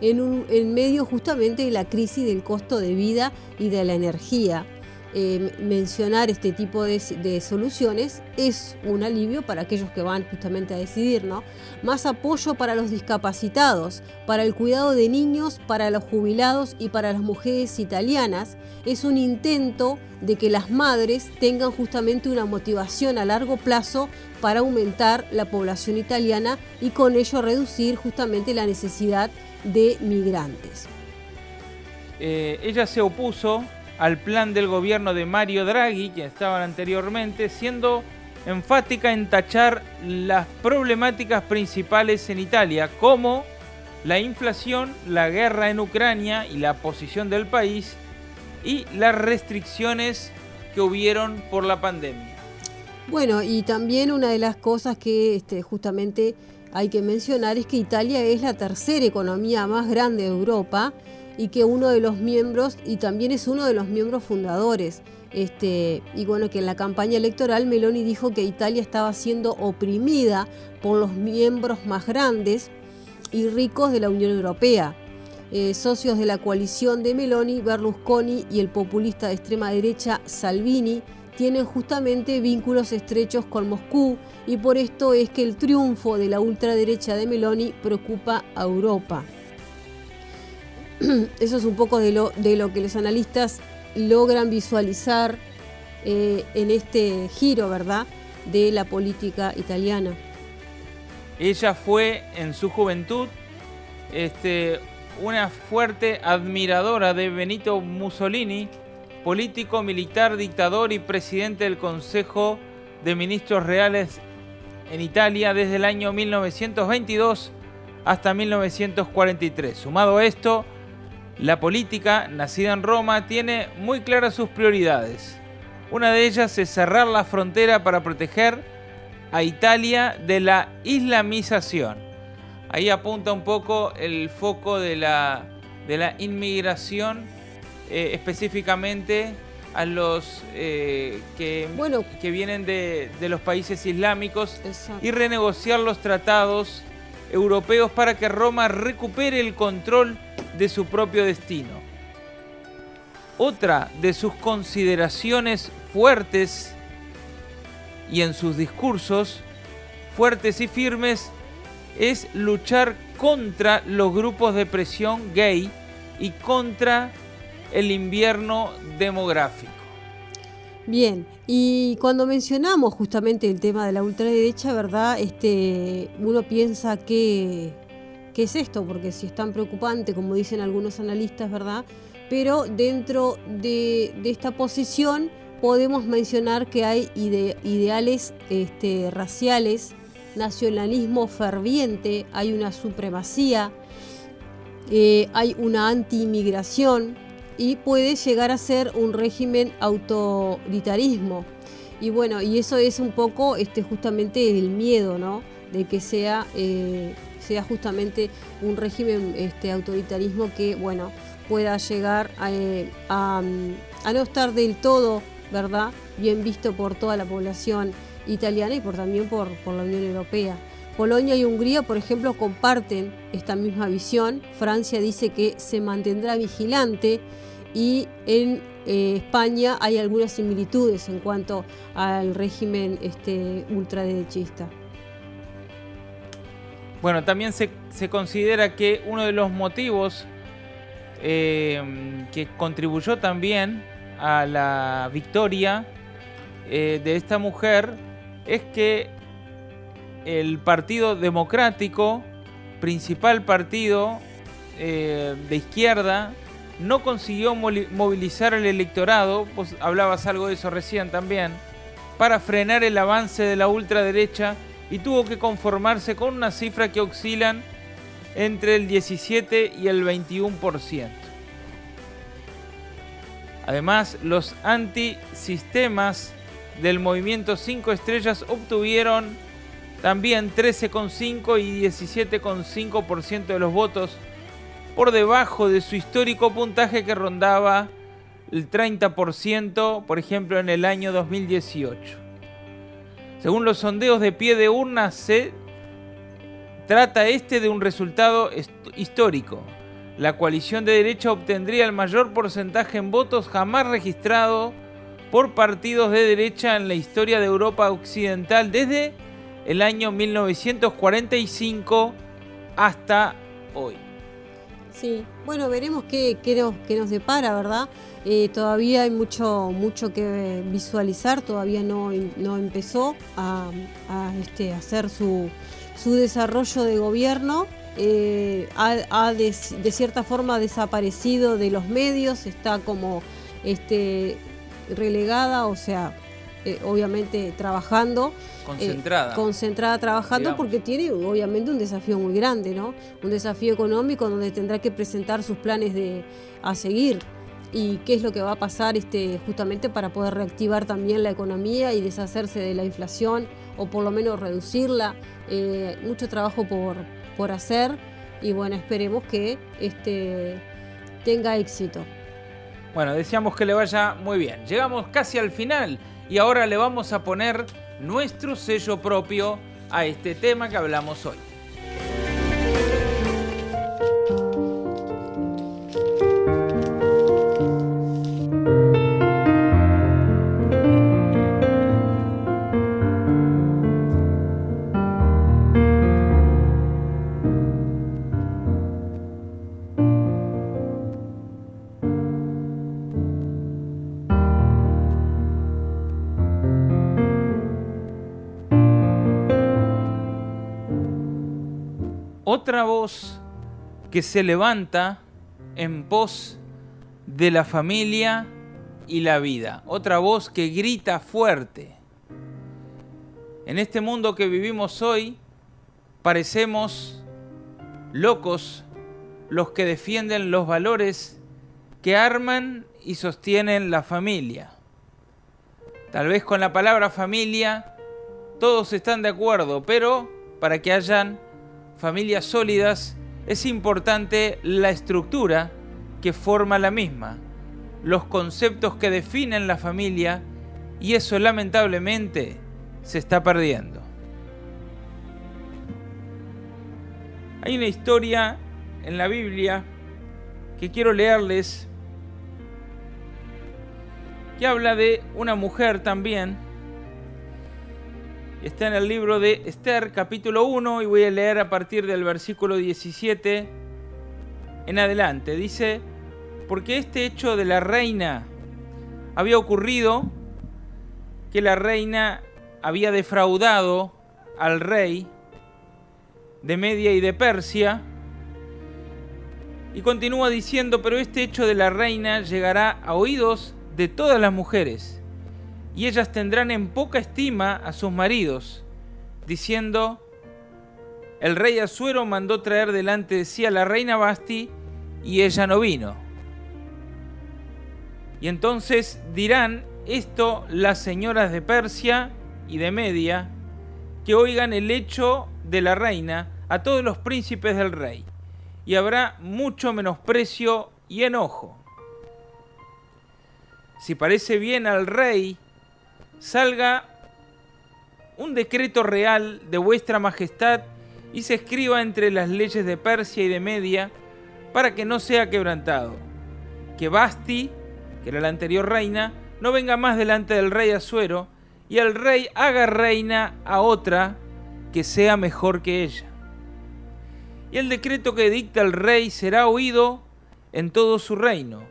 en, 0.00 0.20
un, 0.20 0.46
en 0.48 0.74
medio 0.74 1.04
justamente 1.04 1.64
de 1.64 1.70
la 1.70 1.88
crisis 1.88 2.24
del 2.24 2.42
costo 2.42 2.78
de 2.78 2.94
vida 2.94 3.32
y 3.58 3.68
de 3.68 3.84
la 3.84 3.94
energía. 3.94 4.66
Eh, 5.14 5.54
mencionar 5.58 6.28
este 6.28 6.52
tipo 6.52 6.84
de, 6.84 7.00
soluciones 7.40 8.22
es 8.36 8.76
un 8.84 9.02
alivio 9.02 9.40
para 9.40 9.62
aquellos 9.62 9.90
que 9.90 10.02
van 10.02 10.24
justamente 10.28 10.74
a 10.74 10.76
decidir, 10.76 11.24
¿no? 11.24 11.42
Más 11.82 12.04
apoyo 12.04 12.54
para 12.54 12.74
los 12.74 12.90
discapacitados, 12.90 14.02
para 14.26 14.42
el 14.42 14.54
cuidado 14.54 14.94
de 14.94 15.08
niños, 15.08 15.60
para 15.66 15.90
los 15.90 16.04
jubilados 16.04 16.76
y 16.78 16.90
para 16.90 17.14
las 17.14 17.22
mujeres 17.22 17.78
italianas. 17.78 18.58
Es 18.84 19.04
un 19.04 19.16
intento 19.16 19.98
de 20.20 20.36
que 20.36 20.50
las 20.50 20.70
madres 20.70 21.30
tengan 21.40 21.70
justamente 21.70 22.28
una 22.28 22.44
motivación 22.44 23.16
a 23.16 23.24
largo 23.24 23.56
plazo 23.56 24.10
para 24.42 24.60
aumentar 24.60 25.26
la 25.30 25.50
población 25.50 25.96
italiana 25.96 26.58
y 26.82 26.90
con 26.90 27.16
ello 27.16 27.40
reducir 27.40 27.96
justamente 27.96 28.52
la 28.52 28.66
necesidad 28.66 29.30
de 29.64 29.96
migrantes. 30.00 30.86
Eh, 32.20 32.58
ella 32.62 32.86
se 32.86 33.00
opuso 33.00 33.64
al 33.98 34.18
plan 34.18 34.54
del 34.54 34.66
gobierno 34.68 35.14
de 35.14 35.26
Mario 35.26 35.64
Draghi, 35.64 36.10
que 36.10 36.24
estaban 36.24 36.62
anteriormente, 36.62 37.48
siendo 37.48 38.04
enfática 38.46 39.12
en 39.12 39.28
tachar 39.28 39.82
las 40.06 40.46
problemáticas 40.62 41.42
principales 41.42 42.30
en 42.30 42.38
Italia, 42.38 42.88
como 43.00 43.44
la 44.04 44.18
inflación, 44.20 44.94
la 45.06 45.28
guerra 45.28 45.70
en 45.70 45.80
Ucrania 45.80 46.46
y 46.46 46.58
la 46.58 46.74
posición 46.74 47.28
del 47.28 47.46
país, 47.46 47.96
y 48.64 48.86
las 48.96 49.14
restricciones 49.14 50.30
que 50.74 50.80
hubieron 50.80 51.42
por 51.50 51.64
la 51.64 51.80
pandemia. 51.80 52.36
Bueno, 53.08 53.42
y 53.42 53.62
también 53.62 54.12
una 54.12 54.28
de 54.28 54.38
las 54.38 54.56
cosas 54.56 54.98
que 54.98 55.36
este, 55.36 55.62
justamente 55.62 56.34
hay 56.72 56.88
que 56.88 57.00
mencionar 57.00 57.56
es 57.56 57.66
que 57.66 57.78
Italia 57.78 58.22
es 58.22 58.42
la 58.42 58.54
tercera 58.54 59.04
economía 59.04 59.66
más 59.66 59.88
grande 59.88 60.24
de 60.24 60.28
Europa 60.28 60.92
y 61.38 61.48
que 61.48 61.64
uno 61.64 61.88
de 61.88 62.00
los 62.00 62.18
miembros, 62.18 62.76
y 62.84 62.96
también 62.96 63.32
es 63.32 63.48
uno 63.48 63.64
de 63.64 63.72
los 63.72 63.86
miembros 63.86 64.24
fundadores, 64.24 65.00
este, 65.30 66.02
y 66.14 66.26
bueno, 66.26 66.50
que 66.50 66.58
en 66.58 66.66
la 66.66 66.74
campaña 66.74 67.16
electoral 67.16 67.64
Meloni 67.66 68.02
dijo 68.02 68.30
que 68.32 68.42
Italia 68.42 68.82
estaba 68.82 69.12
siendo 69.12 69.52
oprimida 69.52 70.48
por 70.82 70.98
los 70.98 71.12
miembros 71.12 71.86
más 71.86 72.06
grandes 72.06 72.70
y 73.30 73.46
ricos 73.48 73.92
de 73.92 74.00
la 74.00 74.10
Unión 74.10 74.32
Europea. 74.32 74.96
Eh, 75.50 75.72
socios 75.74 76.18
de 76.18 76.26
la 76.26 76.38
coalición 76.38 77.02
de 77.02 77.14
Meloni, 77.14 77.60
Berlusconi 77.60 78.44
y 78.50 78.60
el 78.60 78.68
populista 78.68 79.28
de 79.28 79.34
extrema 79.34 79.70
derecha 79.70 80.20
Salvini 80.26 81.02
tienen 81.36 81.64
justamente 81.64 82.40
vínculos 82.40 82.92
estrechos 82.92 83.44
con 83.46 83.68
Moscú 83.68 84.18
y 84.46 84.56
por 84.56 84.76
esto 84.76 85.14
es 85.14 85.30
que 85.30 85.42
el 85.42 85.56
triunfo 85.56 86.18
de 86.18 86.28
la 86.28 86.40
ultraderecha 86.40 87.16
de 87.16 87.26
Meloni 87.26 87.72
preocupa 87.82 88.44
a 88.54 88.64
Europa. 88.64 89.24
Eso 91.40 91.56
es 91.56 91.64
un 91.64 91.76
poco 91.76 91.98
de 91.98 92.12
lo, 92.12 92.30
de 92.36 92.56
lo 92.56 92.72
que 92.72 92.80
los 92.80 92.96
analistas 92.96 93.60
logran 93.94 94.50
visualizar 94.50 95.36
eh, 96.04 96.44
en 96.54 96.70
este 96.70 97.28
giro, 97.28 97.68
¿verdad?, 97.68 98.06
de 98.50 98.72
la 98.72 98.84
política 98.84 99.52
italiana. 99.56 100.14
Ella 101.38 101.74
fue 101.74 102.24
en 102.36 102.54
su 102.54 102.70
juventud 102.70 103.28
este, 104.12 104.80
una 105.22 105.48
fuerte 105.48 106.20
admiradora 106.22 107.14
de 107.14 107.30
Benito 107.30 107.80
Mussolini, 107.80 108.68
político, 109.22 109.82
militar, 109.82 110.36
dictador 110.36 110.92
y 110.92 110.98
presidente 110.98 111.64
del 111.64 111.78
Consejo 111.78 112.58
de 113.04 113.14
Ministros 113.14 113.66
Reales 113.66 114.20
en 114.90 115.00
Italia 115.00 115.54
desde 115.54 115.76
el 115.76 115.84
año 115.84 116.12
1922 116.12 117.52
hasta 118.04 118.34
1943. 118.34 119.76
Sumado 119.76 120.16
a 120.16 120.24
esto, 120.24 120.64
la 121.38 121.60
política, 121.60 122.28
nacida 122.28 122.72
en 122.72 122.82
Roma, 122.82 123.26
tiene 123.26 123.68
muy 123.78 124.00
claras 124.00 124.34
sus 124.34 124.48
prioridades. 124.48 125.38
Una 125.90 126.12
de 126.12 126.26
ellas 126.26 126.58
es 126.58 126.68
cerrar 126.68 127.06
la 127.06 127.24
frontera 127.24 127.84
para 127.84 128.02
proteger 128.02 128.62
a 129.32 129.42
Italia 129.42 130.16
de 130.26 130.40
la 130.40 130.68
islamización. 130.84 131.96
Ahí 132.68 132.90
apunta 132.90 133.32
un 133.32 133.42
poco 133.42 133.94
el 133.94 134.28
foco 134.30 134.78
de 134.78 134.96
la, 134.96 135.44
de 135.86 135.96
la 135.96 136.14
inmigración, 136.18 137.24
eh, 137.88 138.10
específicamente 138.12 139.34
a 139.74 139.84
los 139.84 140.42
eh, 140.54 141.20
que, 141.36 141.68
que 142.20 142.30
vienen 142.30 142.66
de, 142.66 143.10
los 143.20 143.40
países 143.40 143.86
islámicos 143.86 144.60
y 145.00 145.10
renegociar 145.10 145.80
los 145.80 145.98
tratados 145.98 146.82
europeos 147.32 147.90
para 147.90 148.16
que 148.16 148.28
Roma 148.28 148.68
recupere 148.68 149.40
el 149.40 149.54
control 149.54 150.18
de 150.56 150.68
su 150.68 150.86
propio 150.86 151.24
destino. 151.24 151.80
Otra 153.36 153.90
de 154.00 154.12
sus 154.12 154.34
consideraciones 154.34 155.70
fuertes 155.92 156.74
y 158.10 158.22
en 158.22 158.34
sus 158.34 158.56
discursos 158.56 159.40
fuertes 160.16 160.60
y 160.60 160.66
firmes 160.66 161.30
es 161.98 162.26
luchar 162.34 162.96
contra 163.16 163.82
los 163.86 164.12
grupos 164.12 164.54
de 164.54 164.66
presión 164.66 165.32
gay 165.34 165.70
y 166.18 166.30
contra 166.30 167.12
el 167.72 167.90
invierno 167.90 168.72
demográfico. 168.98 169.77
Bien, 170.88 171.26
y 171.46 171.96
cuando 172.00 172.24
mencionamos 172.24 172.94
justamente 172.94 173.50
el 173.50 173.60
tema 173.60 173.84
de 173.84 173.92
la 173.92 174.02
ultraderecha, 174.02 174.72
¿verdad? 174.72 175.20
Este, 175.20 176.08
uno 176.18 176.42
piensa 176.48 176.96
que 176.96 177.74
qué 178.32 178.44
es 178.44 178.56
esto, 178.56 178.86
porque 178.86 179.12
si 179.12 179.26
es 179.26 179.34
tan 179.34 179.52
preocupante, 179.52 180.14
como 180.14 180.34
dicen 180.34 180.62
algunos 180.62 180.98
analistas, 180.98 181.50
¿verdad? 181.50 181.84
Pero 182.30 182.64
dentro 182.64 183.36
de, 183.60 184.14
esta 184.24 184.52
posición 184.52 185.30
podemos 185.60 186.06
mencionar 186.06 186.70
que 186.70 186.86
hay 186.86 187.10
ideales 187.14 188.32
este, 188.48 189.10
raciales, 189.10 189.90
nacionalismo 190.36 191.26
ferviente, 191.26 192.24
hay 192.32 192.54
una 192.54 192.72
supremacía, 192.72 193.72
eh, 194.90 195.28
hay 195.34 195.54
una 195.58 195.90
anti-inmigración 195.90 197.27
y 197.58 197.76
puede 197.76 198.16
llegar 198.16 198.50
a 198.50 198.56
ser 198.58 198.92
un 198.94 199.12
régimen 199.12 199.72
autoritarismo. 199.80 201.44
Y 202.00 202.10
bueno, 202.10 202.40
y 202.40 202.58
eso 202.58 202.76
es 202.76 203.00
un 203.00 203.10
poco 203.10 203.56
este, 203.56 203.82
justamente 203.82 204.56
el 204.58 204.70
miedo, 204.70 205.18
¿no? 205.18 205.42
De 205.72 205.84
que 205.84 206.00
sea 206.00 206.46
eh, 206.54 207.14
sea 207.48 207.62
justamente 207.62 208.30
un 208.60 208.76
régimen 208.76 209.34
este, 209.36 209.72
autoritarismo 209.72 210.50
que, 210.54 210.74
bueno, 210.74 211.10
pueda 211.48 211.78
llegar 211.78 212.30
eh, 212.46 212.90
a, 213.08 213.42
no 213.42 214.22
estar 214.22 214.52
del 214.52 214.76
todo, 214.76 215.22
¿verdad?, 215.50 215.90
bien 216.18 216.44
visto 216.44 216.72
por 216.74 216.94
toda 216.94 217.16
la 217.16 217.24
población 217.24 217.92
italiana 218.26 218.74
y 218.74 218.80
por, 218.80 218.96
también 218.96 219.28
por, 219.28 219.48
la 219.48 219.82
Unión 219.82 220.04
Europea. 220.04 220.56
Polonia 220.96 221.36
y 221.36 221.44
Hungría, 221.44 221.82
por 221.82 221.96
ejemplo, 221.96 222.34
comparten 222.34 223.14
esta 223.32 223.56
misma 223.56 223.86
visión. 223.86 224.42
Francia 224.58 225.00
dice 225.00 225.30
que 225.30 225.54
se 225.56 225.80
mantendrá 225.80 226.36
vigilante 226.36 227.20
y 227.74 228.08
en 228.26 228.62
eh, 228.86 229.16
España 229.16 229.76
hay 229.80 229.98
algunas 229.98 230.32
similitudes 230.32 231.08
en 231.08 231.18
cuanto 231.20 231.64
al 231.94 232.34
régimen 232.34 232.98
este, 233.02 233.66
ultraderechista. 233.70 234.66
Bueno, 237.02 237.22
también 237.22 237.52
se, 237.52 237.70
considera 238.08 238.74
que 238.74 239.02
uno 239.06 239.24
de 239.24 239.32
los 239.32 239.50
motivos 239.50 240.26
eh, 241.22 242.26
que 242.32 242.48
contribuyó 242.56 243.18
también 243.18 243.84
a 244.18 244.46
la 244.46 245.10
victoria 245.12 245.86
eh, 246.68 247.00
de 247.04 247.14
esta 247.14 247.38
mujer 247.38 247.92
es 248.46 248.62
que 248.62 249.10
el 250.24 250.58
Partido 250.58 251.14
Democrático, 251.14 252.24
principal 252.80 253.44
partido 253.44 254.18
de 254.78 255.36
izquierda, 255.50 256.32
no 256.78 257.02
consiguió 257.02 257.54
movilizar 257.54 258.54
el 258.54 258.66
electorado, 258.66 259.46
pues 259.54 259.74
hablabas 259.80 260.26
algo 260.26 260.48
de 260.48 260.54
eso 260.54 260.70
recién 260.70 261.10
también, 261.10 261.52
para 262.16 262.40
frenar 262.40 262.84
el 262.84 262.96
avance 262.98 263.42
de 263.42 263.56
la 263.56 263.68
ultraderecha 263.68 264.56
y 264.90 264.98
tuvo 264.98 265.24
que 265.24 265.38
conformarse 265.38 266.16
con 266.16 266.34
una 266.34 266.50
cifra 266.50 266.90
que 266.90 267.00
oscilan 267.00 267.62
entre 268.34 268.76
el 268.76 268.86
17 268.88 269.72
y 269.78 269.88
el 269.88 270.04
21%. 270.04 271.08
Además, 273.66 274.16
los 274.22 274.54
antisistemas 274.62 276.32
del 276.80 277.00
movimiento 277.00 277.56
5 277.56 277.92
estrellas 277.92 278.44
obtuvieron 278.48 279.36
también 280.00 280.54
13,5 280.54 281.60
y 281.60 281.82
17,5% 281.82 283.46
de 283.46 283.58
los 283.58 283.72
votos 283.72 284.16
por 284.98 285.12
debajo 285.12 285.68
de 285.68 285.80
su 285.80 285.94
histórico 285.94 286.52
puntaje 286.52 287.04
que 287.04 287.14
rondaba 287.14 287.86
el 288.50 288.68
30%, 288.68 290.04
por 290.04 290.18
ejemplo, 290.18 290.58
en 290.58 290.68
el 290.68 290.84
año 290.84 291.12
2018. 291.12 292.18
Según 293.38 293.64
los 293.64 293.78
sondeos 293.78 294.20
de 294.20 294.32
pie 294.32 294.56
de 294.56 294.68
urna, 294.68 295.12
se 295.12 295.52
trata 296.88 297.28
este 297.28 297.60
de 297.60 297.68
un 297.68 297.80
resultado 297.80 298.50
histórico. 298.96 299.62
La 300.16 300.36
coalición 300.36 300.84
de 300.84 300.94
derecha 300.94 301.30
obtendría 301.30 301.84
el 301.84 301.92
mayor 301.92 302.32
porcentaje 302.32 302.98
en 302.98 303.12
votos 303.12 303.48
jamás 303.48 303.86
registrado 303.86 304.72
por 305.30 305.54
partidos 305.54 306.10
de 306.10 306.24
derecha 306.24 306.74
en 306.74 306.88
la 306.88 306.94
historia 306.94 307.38
de 307.38 307.46
Europa 307.46 307.88
Occidental 307.92 308.72
desde 308.72 309.12
el 309.64 309.80
año 309.80 310.10
1945 310.10 312.14
hasta 312.74 313.36
hoy. 313.74 314.07
Sí, 315.00 315.24
bueno, 315.46 315.68
veremos 315.68 316.02
qué, 316.08 316.36
nos, 316.56 316.74
nos, 316.90 317.10
depara, 317.10 317.54
¿verdad? 317.54 317.88
Eh, 318.24 318.48
todavía 318.48 319.02
hay 319.02 319.10
mucho, 319.10 319.70
mucho 319.70 320.12
que 320.12 320.64
visualizar, 320.66 321.40
todavía 321.40 321.84
no, 321.84 322.10
no 322.36 322.56
empezó 322.56 323.14
a, 323.36 323.70
este, 324.40 324.72
hacer 324.72 325.08
su, 325.08 325.50
su, 325.96 326.14
desarrollo 326.14 326.82
de 326.82 326.98
gobierno. 326.98 327.66
Eh, 327.96 328.68
ha, 328.76 329.32
de, 329.34 329.52
cierta 329.52 330.24
forma 330.24 330.58
desaparecido 330.58 331.58
de 331.58 331.70
los 331.70 331.86
medios, 331.86 332.46
está 332.46 332.80
como 332.80 333.22
este, 333.62 334.36
relegada, 334.96 335.66
o 335.68 335.76
sea, 335.76 336.16
eh, 336.64 336.78
obviamente 336.84 337.52
trabajando. 337.56 338.32
Concentrada. 338.64 339.32
Eh, 339.32 339.36
concentrada 339.36 339.98
trabajando 339.98 340.56
porque 340.56 340.80
tiene 340.80 341.10
obviamente 341.12 341.70
un 341.70 341.78
desafío 341.78 342.18
muy 342.18 342.34
grande, 342.34 342.74
¿no? 342.74 342.94
Un 343.22 343.30
desafío 343.30 343.72
económico 343.72 344.28
donde 344.28 344.50
tendrá 344.50 344.78
que 344.78 344.90
presentar 344.90 345.42
sus 345.42 345.56
planes 345.58 345.94
de, 345.94 346.24
a 346.62 346.74
seguir 346.74 347.20
y 347.72 347.98
qué 347.98 348.14
es 348.14 348.22
lo 348.22 348.32
que 348.32 348.40
va 348.40 348.52
a 348.52 348.56
pasar 348.56 348.96
este, 348.96 349.40
justamente 349.46 349.88
para 349.88 350.12
poder 350.12 350.34
reactivar 350.34 350.84
también 350.84 351.22
la 351.22 351.30
economía 351.30 351.92
y 351.92 352.00
deshacerse 352.00 352.60
de 352.60 352.74
la 352.74 352.84
inflación 352.84 353.46
o 353.76 353.86
por 353.86 354.04
lo 354.04 354.10
menos 354.10 354.40
reducirla. 354.40 355.14
Eh, 355.50 355.96
mucho 356.02 356.28
trabajo 356.28 356.64
por, 356.66 356.96
por 357.36 357.50
hacer 357.50 357.96
y 358.42 358.52
bueno, 358.52 358.76
esperemos 358.76 359.22
que 359.24 359.58
este, 359.80 360.60
tenga 361.24 361.56
éxito. 361.56 362.04
Bueno, 362.94 363.14
deseamos 363.14 363.54
que 363.54 363.64
le 363.64 363.74
vaya 363.74 364.14
muy 364.14 364.38
bien. 364.38 364.64
Llegamos 364.66 365.08
casi 365.08 365.38
al 365.38 365.50
final 365.50 365.98
y 366.28 366.38
ahora 366.38 366.66
le 366.66 366.76
vamos 366.76 367.12
a 367.12 367.24
poner 367.24 367.64
nuestro 368.00 368.56
sello 368.56 369.00
propio 369.00 369.58
a 369.90 370.04
este 370.04 370.34
tema 370.34 370.68
que 370.68 370.76
hablamos 370.76 371.24
hoy. 371.26 371.47
Otra 402.58 402.82
voz 402.82 403.38
que 404.10 404.20
se 404.20 404.42
levanta 404.42 405.20
en 405.76 406.02
pos 406.02 406.58
de 407.24 407.52
la 407.52 407.64
familia 407.64 408.48
y 409.06 409.20
la 409.20 409.38
vida. 409.38 409.84
Otra 409.86 410.18
voz 410.18 410.50
que 410.50 410.66
grita 410.70 411.20
fuerte. 411.20 411.94
En 413.64 413.78
este 413.78 414.00
mundo 414.00 414.34
que 414.34 414.48
vivimos 414.48 415.02
hoy, 415.02 415.38
parecemos 416.22 417.22
locos 418.12 418.84
los 419.48 419.70
que 419.70 419.84
defienden 419.84 420.50
los 420.50 420.66
valores 420.66 421.40
que 422.02 422.16
arman 422.16 422.86
y 423.04 423.14
sostienen 423.14 423.92
la 423.92 424.02
familia. 424.02 424.72
Tal 426.10 426.26
vez 426.26 426.42
con 426.42 426.58
la 426.58 426.72
palabra 426.72 427.08
familia 427.08 427.94
todos 428.58 428.92
están 428.92 429.22
de 429.22 429.28
acuerdo, 429.28 429.84
pero 429.84 430.28
para 430.58 430.82
que 430.82 430.92
hayan 430.92 431.38
familias 431.98 432.44
sólidas, 432.44 433.16
es 433.46 433.66
importante 433.66 434.58
la 434.62 434.90
estructura 434.90 435.70
que 436.22 436.32
forma 436.32 436.78
la 436.78 436.90
misma, 436.90 437.38
los 438.04 438.24
conceptos 438.24 438.94
que 438.94 439.10
definen 439.10 439.66
la 439.66 439.76
familia 439.76 440.42
y 441.00 441.14
eso 441.14 441.38
lamentablemente 441.38 442.56
se 443.02 443.18
está 443.18 443.42
perdiendo. 443.42 444.00
Hay 447.62 447.76
una 447.76 447.86
historia 447.86 448.56
en 449.02 449.18
la 449.18 449.26
Biblia 449.26 449.84
que 450.78 450.90
quiero 450.90 451.12
leerles 451.12 451.88
que 454.58 454.66
habla 454.66 454.94
de 454.94 455.22
una 455.34 455.54
mujer 455.54 456.00
también 456.00 456.56
Está 458.62 458.88
en 458.88 458.94
el 458.94 459.06
libro 459.06 459.38
de 459.38 459.62
Esther, 459.66 460.10
capítulo 460.10 460.64
1, 460.64 461.02
y 461.02 461.06
voy 461.06 461.22
a 461.22 461.30
leer 461.30 461.60
a 461.60 461.70
partir 461.70 462.08
del 462.08 462.24
versículo 462.24 462.74
17 462.74 463.68
en 464.86 464.98
adelante. 464.98 465.54
Dice, 465.54 466.00
porque 466.66 466.98
este 466.98 467.24
hecho 467.24 467.56
de 467.56 467.64
la 467.64 467.78
reina 467.78 468.48
había 469.36 469.56
ocurrido, 469.58 470.24
que 471.52 471.62
la 471.62 471.76
reina 471.76 472.42
había 472.82 473.12
defraudado 473.12 474.12
al 474.58 474.80
rey 474.80 475.28
de 476.62 476.76
Media 476.76 477.12
y 477.12 477.20
de 477.20 477.32
Persia, 477.34 478.02
y 479.94 480.00
continúa 480.02 480.50
diciendo, 480.50 481.00
pero 481.00 481.16
este 481.16 481.44
hecho 481.44 481.64
de 481.64 481.76
la 481.76 481.90
reina 481.90 482.40
llegará 482.40 482.90
a 482.90 483.14
oídos 483.14 483.76
de 483.96 484.08
todas 484.08 484.40
las 484.40 484.52
mujeres 484.52 485.17
y 485.94 486.06
ellas 486.06 486.32
tendrán 486.32 486.70
en 486.70 486.88
poca 486.88 487.18
estima 487.18 487.76
a 487.76 487.92
sus 487.92 488.12
maridos, 488.12 488.84
diciendo, 489.46 490.24
el 491.40 491.56
rey 491.56 491.78
Asuero 491.78 492.26
mandó 492.26 492.62
traer 492.62 492.92
delante 492.92 493.36
de 493.36 493.44
sí 493.44 493.64
a 493.64 493.70
la 493.70 493.84
reina 493.84 494.16
Basti, 494.16 494.70
y 495.24 495.42
ella 495.42 495.66
no 495.66 495.80
vino. 495.80 496.16
Y 498.40 498.48
entonces 498.48 499.20
dirán 499.34 499.84
esto 500.06 500.64
las 500.68 500.98
señoras 500.98 501.52
de 501.52 501.62
Persia 501.62 502.30
y 502.68 502.78
de 502.78 502.90
Media, 502.90 503.50
que 504.24 504.34
oigan 504.34 504.72
el 504.72 504.90
hecho 504.90 505.48
de 505.64 505.82
la 505.82 505.94
reina 505.94 506.48
a 506.68 506.82
todos 506.82 507.02
los 507.02 507.18
príncipes 507.18 507.76
del 507.76 507.92
rey, 507.92 508.24
y 508.84 508.94
habrá 508.94 509.36
mucho 509.40 509.92
menosprecio 509.92 510.90
y 511.08 511.24
enojo. 511.24 511.76
Si 514.00 514.14
parece 514.14 514.58
bien 514.58 514.86
al 514.86 515.06
rey 515.06 515.56
salga 516.38 517.04
un 518.36 518.54
decreto 518.54 519.02
real 519.02 519.60
de 519.70 519.78
vuestra 519.78 520.18
majestad 520.18 520.82
y 521.32 521.42
se 521.42 521.54
escriba 521.54 522.00
entre 522.00 522.30
las 522.30 522.48
leyes 522.48 522.84
de 522.86 522.96
Persia 522.96 523.44
y 523.44 523.48
de 523.48 523.60
Media 523.60 524.10
para 524.72 524.94
que 524.94 525.04
no 525.04 525.18
sea 525.18 525.50
quebrantado. 525.50 526.16
Que 526.96 527.08
Basti, 527.08 527.70
que 528.22 528.30
era 528.30 528.40
la 528.40 528.48
anterior 528.48 528.88
reina, 528.88 529.32
no 529.60 529.72
venga 529.72 529.96
más 529.96 530.16
delante 530.16 530.54
del 530.54 530.70
rey 530.70 530.90
Asuero 530.90 531.48
y 531.88 531.98
el 531.98 532.14
rey 532.14 532.48
haga 532.54 532.86
reina 532.86 533.54
a 533.64 533.80
otra 533.80 534.36
que 534.92 535.04
sea 535.04 535.36
mejor 535.36 535.82
que 535.82 536.04
ella. 536.04 536.26
Y 537.70 537.78
el 537.78 537.88
decreto 537.88 538.34
que 538.34 538.50
dicta 538.50 538.80
el 538.80 538.92
rey 538.92 539.30
será 539.30 539.66
oído 539.66 540.22
en 540.72 540.90
todo 540.90 541.18
su 541.18 541.36
reino, 541.36 541.82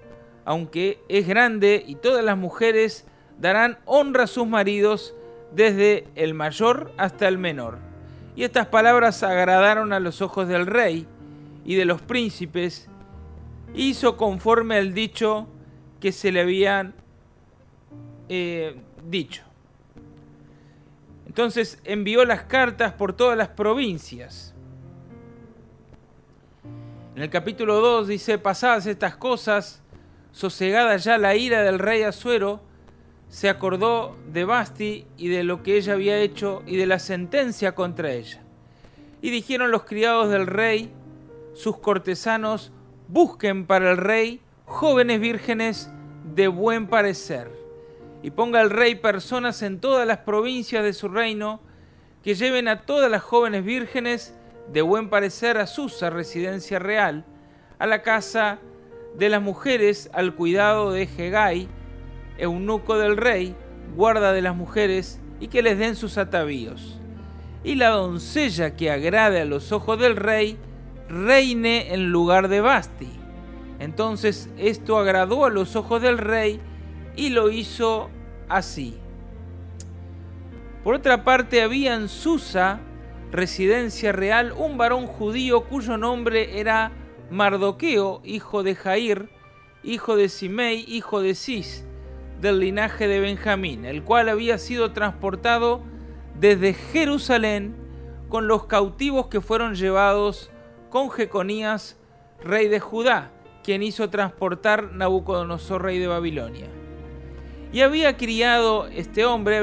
aunque 0.45 1.00
es 1.10 1.28
grande 1.28 1.84
y 1.86 1.95
todas 1.95 2.24
las 2.24 2.38
mujeres 2.38 3.06
darán 3.40 3.78
honra 3.86 4.24
a 4.24 4.28
sus 4.28 4.48
maridos 4.48 5.16
desde 5.54 6.08
el 6.16 6.34
mayor 6.34 6.92
hasta 6.98 7.28
el 7.28 7.38
menor. 7.38 7.80
Y 8.36 8.44
estas 8.44 8.68
palabras 8.68 9.24
agradaron 9.24 9.94
a 9.94 10.00
los 10.00 10.22
ojos 10.22 10.48
del 10.48 10.68
rey 10.68 11.08
y 11.66 11.76
de 11.76 11.86
los 11.86 12.02
príncipes, 12.02 12.88
hizo 13.74 14.16
conforme 14.18 14.78
al 14.78 14.94
dicho 14.94 15.48
que 16.00 16.12
se 16.12 16.32
le 16.32 16.42
habían 16.42 16.94
eh, 18.30 18.76
dicho. 19.06 19.44
Entonces 21.26 21.80
envió 21.84 22.26
las 22.26 22.44
cartas 22.44 22.94
por 22.94 23.14
todas 23.14 23.38
las 23.38 23.50
provincias. 23.50 24.54
En 27.16 27.24
el 27.24 27.30
capítulo 27.30 27.80
2 27.80 28.08
dice, 28.08 28.38
pasadas 28.38 28.86
estas 28.86 29.16
cosas, 29.16 29.82
sosegada 30.32 30.96
ya 30.98 31.18
la 31.18 31.36
ira 31.36 31.64
del 31.64 31.80
rey 31.80 32.04
Azuero, 32.04 32.62
se 33.30 33.50
acordó 33.50 34.16
de 34.32 34.46
Basti 34.46 35.06
y 35.18 35.28
de 35.28 35.44
lo 35.44 35.64
que 35.64 35.78
ella 35.78 35.94
había 35.94 36.18
hecho 36.18 36.64
y 36.66 36.78
de 36.78 36.86
la 36.86 37.00
sentencia 37.00 37.76
contra 37.76 38.12
ella. 38.12 38.42
Y 39.22 39.30
dijeron 39.30 39.72
los 39.72 39.84
criados 39.84 40.30
del 40.30 40.48
rey, 40.48 40.92
sus 41.54 41.78
cortesanos, 41.78 42.72
busquen 43.08 43.66
para 43.66 43.92
el 43.92 43.98
rey 43.98 44.42
jóvenes 44.66 45.20
vírgenes 45.20 45.90
de 46.36 46.48
buen 46.48 46.88
parecer, 46.88 47.52
y 48.22 48.32
ponga 48.32 48.62
el 48.62 48.70
rey 48.70 48.96
personas 48.96 49.62
en 49.62 49.80
todas 49.80 50.06
las 50.06 50.20
provincias 50.20 50.84
de 50.84 50.94
su 50.94 51.08
reino, 51.08 51.62
que 52.24 52.36
lleven 52.36 52.68
a 52.68 52.82
todas 52.82 53.10
las 53.10 53.24
jóvenes 53.24 53.64
vírgenes 53.64 54.36
de 54.72 54.82
buen 54.82 55.10
parecer 55.10 55.58
a 55.58 55.68
Susa, 55.68 56.10
residencia 56.10 56.80
real, 56.80 57.26
a 57.80 57.88
la 57.88 58.02
casa 58.02 58.60
de 59.16 59.30
las 59.30 59.42
mujeres 59.42 60.10
al 60.14 60.36
cuidado 60.36 60.92
de 60.92 61.04
Hegai, 61.04 61.70
eunuco 62.38 62.98
del 62.98 63.18
rey, 63.18 63.56
guarda 63.96 64.34
de 64.34 64.42
las 64.42 64.56
mujeres, 64.56 65.20
y 65.40 65.48
que 65.48 65.62
les 65.62 65.78
den 65.78 65.96
sus 65.96 66.18
atavíos. 66.18 67.00
Y 67.64 67.76
la 67.76 67.90
doncella 67.90 68.76
que 68.76 68.92
agrade 68.92 69.42
a 69.42 69.46
los 69.46 69.72
ojos 69.72 70.00
del 70.00 70.16
rey, 70.16 70.58
reine 71.10 71.94
en 71.94 72.12
lugar 72.12 72.48
de 72.48 72.62
Basti. 72.62 73.10
Entonces 73.80 74.50
esto 74.58 74.98
agradó 74.98 75.46
a 75.46 75.50
los 75.50 75.76
ojos 75.76 76.02
del 76.02 76.18
rey 76.18 76.60
y 77.16 77.30
lo 77.30 77.52
hizo 77.52 78.10
así. 78.50 78.98
Por 80.84 80.96
otra 80.96 81.24
parte 81.24 81.62
había 81.62 81.96
en 81.96 82.08
Susa, 82.08 82.80
residencia 83.32 84.12
real, 84.12 84.54
un 84.58 84.78
varón 84.78 85.06
judío 85.06 85.66
cuyo 85.66 85.98
nombre 85.98 86.60
era 86.60 86.92
Mardoqueo, 87.30 88.22
hijo 88.24 88.64
de 88.64 88.76
Jair, 88.76 89.30
hijo 89.84 90.16
de 90.16 90.30
Simei, 90.30 90.86
hijo 90.88 91.22
de 91.22 91.36
Cis, 91.36 91.86
del 92.40 92.60
linaje 92.60 93.08
de 93.08 93.20
Benjamín, 93.20 93.86
el 93.86 94.04
cual 94.04 94.30
había 94.30 94.58
sido 94.58 94.92
transportado 94.92 95.82
desde 96.40 96.74
Jerusalén 96.74 97.76
con 98.30 98.48
los 98.48 98.66
cautivos 98.66 99.28
que 99.28 99.42
fueron 99.42 99.76
llevados 99.76 100.52
con 100.90 101.10
Jeconías, 101.10 101.98
rey 102.44 102.68
de 102.68 102.80
Judá, 102.80 103.32
quien 103.64 103.84
hizo 103.84 104.10
transportar 104.10 104.94
Nabucodonosor, 104.94 105.84
rey 105.84 106.00
de 106.00 106.08
Babilonia. 106.08 106.68
Y 107.74 107.82
había 107.82 108.16
criado, 108.16 108.88
este 108.88 109.26
hombre 109.26 109.58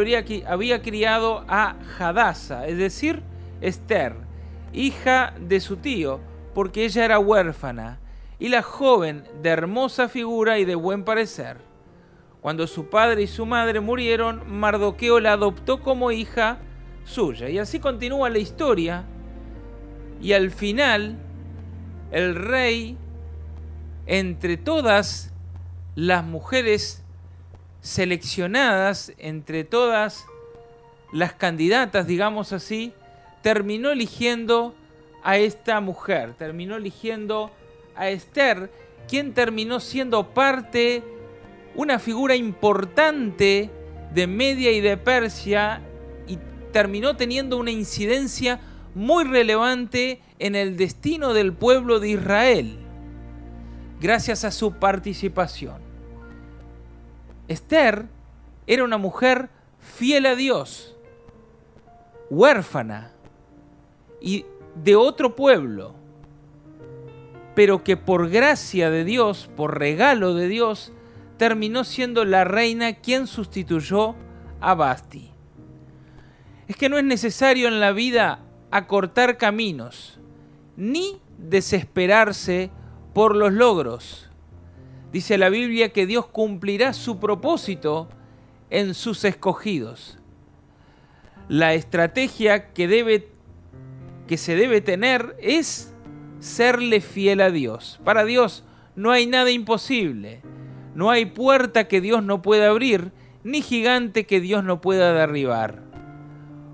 había 0.47 0.83
criado 0.83 1.45
a 1.49 1.77
Hadasa, 1.99 2.67
es 2.67 2.77
decir, 2.77 3.23
Esther, 3.61 4.15
hija 4.73 5.35
de 5.41 5.61
su 5.61 5.79
tío, 5.79 6.21
porque 6.55 6.85
ella 6.85 7.05
era 7.05 7.19
huérfana, 7.19 7.99
y 8.39 8.49
la 8.49 8.63
joven 8.63 9.25
de 9.43 9.49
hermosa 9.49 10.09
figura 10.09 10.59
y 10.59 10.65
de 10.65 10.75
buen 10.75 11.05
parecer. 11.05 11.57
Cuando 12.45 12.67
su 12.67 12.91
padre 12.91 13.23
y 13.23 13.27
su 13.27 13.47
madre 13.47 13.81
murieron, 13.81 14.43
Mardoqueo 14.47 15.19
la 15.19 15.33
adoptó 15.33 15.81
como 15.81 16.11
hija 16.11 16.59
suya. 17.03 17.49
Y 17.49 17.57
así 17.57 17.81
continúa 17.81 18.29
la 18.29 18.37
historia. 18.37 19.07
Y 20.21 20.35
al 20.35 20.51
final, 20.51 21.17
el 22.13 22.35
rey, 22.35 22.99
entre 24.05 24.59
todas 24.59 25.33
las 25.95 26.23
mujeres 26.23 27.03
seleccionadas, 27.81 29.15
entre 29.17 29.65
todas 29.65 30.27
las 31.15 31.33
candidatas, 31.33 32.07
digamos 32.07 32.53
así, 32.53 32.93
terminó 33.41 33.91
eligiendo 33.91 34.75
a 35.23 35.39
esta 35.39 35.81
mujer, 35.81 36.35
terminó 36.35 36.77
eligiendo 36.77 37.51
a 37.97 38.11
Esther, 38.11 38.71
quien 39.09 39.33
terminó 39.33 39.81
siendo 39.81 40.35
parte 40.35 41.14
una 41.75 41.99
figura 41.99 42.37
importante 42.37 43.71
de 44.13 44.27
Media 44.27 44.71
y 44.71 44.81
de 44.81 44.97
Persia 44.97 45.83
y 46.27 46.39
terminó 46.73 47.17
teniendo 47.17 47.57
una 47.57 47.71
incidencia 47.71 48.61
muy 48.95 49.25
relevante 49.25 50.21
en 50.39 50.55
el 50.55 50.77
destino 50.77 51.35
del 51.35 51.53
pueblo 51.53 52.01
de 52.01 52.11
Israel, 52.11 52.79
gracias 54.01 54.45
a 54.45 54.51
su 54.51 54.75
participación. 54.75 55.83
Esther 57.49 58.07
era 58.67 58.85
una 58.85 58.99
mujer 58.99 59.51
fiel 59.81 60.27
a 60.27 60.35
Dios, 60.35 60.97
huérfana 62.31 63.13
y 64.21 64.47
de 64.83 64.97
otro 64.97 65.37
pueblo, 65.37 65.95
pero 67.55 67.85
que 67.85 67.97
por 67.97 68.31
gracia 68.31 68.91
de 68.91 69.05
Dios, 69.05 69.51
por 69.57 69.79
regalo 69.79 70.35
de 70.35 70.49
Dios, 70.49 70.93
terminó 71.37 71.85
siendo 71.85 72.25
la 72.25 72.45
reina 72.45 72.95
quien 72.95 73.27
sustituyó 73.27 74.15
a 74.61 74.75
Basti. 74.75 75.31
Es 76.69 76.77
que 76.77 76.89
no 76.89 76.99
es 76.99 77.05
necesario 77.05 77.69
en 77.69 77.81
la 77.81 77.93
vida 77.93 78.41
acortar 78.71 79.37
caminos, 79.37 80.19
ni 80.77 81.21
desesperarse 81.39 82.71
por 83.13 83.37
los 83.37 83.53
logros. 83.53 84.31
Dice 85.13 85.39
la 85.39 85.49
Biblia 85.49 85.93
que 85.93 86.07
Dios 86.07 86.27
cumplirá 86.27 86.93
su 86.93 87.21
propósito 87.21 88.09
en 88.71 88.95
sus 88.95 89.25
escogidos. 89.25 90.19
La 91.49 91.75
estrategia 91.75 92.73
que, 92.73 92.89
debe, 92.89 93.29
que 94.27 94.37
se 94.37 94.57
debe 94.57 94.81
tener 94.81 95.37
es 95.41 95.93
serle 96.41 97.01
fiel 97.01 97.41
a 97.41 97.51
Dios. 97.51 98.01
Para 98.05 98.25
Dios 98.25 98.65
no 98.97 99.11
hay 99.11 99.27
nada 99.27 99.51
imposible. 99.51 100.43
No 100.95 101.11
hay 101.11 101.27
puerta 101.27 101.89
que 101.89 102.01
Dios 102.01 102.23
no 102.23 102.41
pueda 102.43 102.69
abrir, 102.69 103.13
ni 103.43 103.63
gigante 103.63 104.27
que 104.27 104.41
Dios 104.41 104.63
no 104.65 104.81
pueda 104.81 105.13
derribar. 105.13 105.83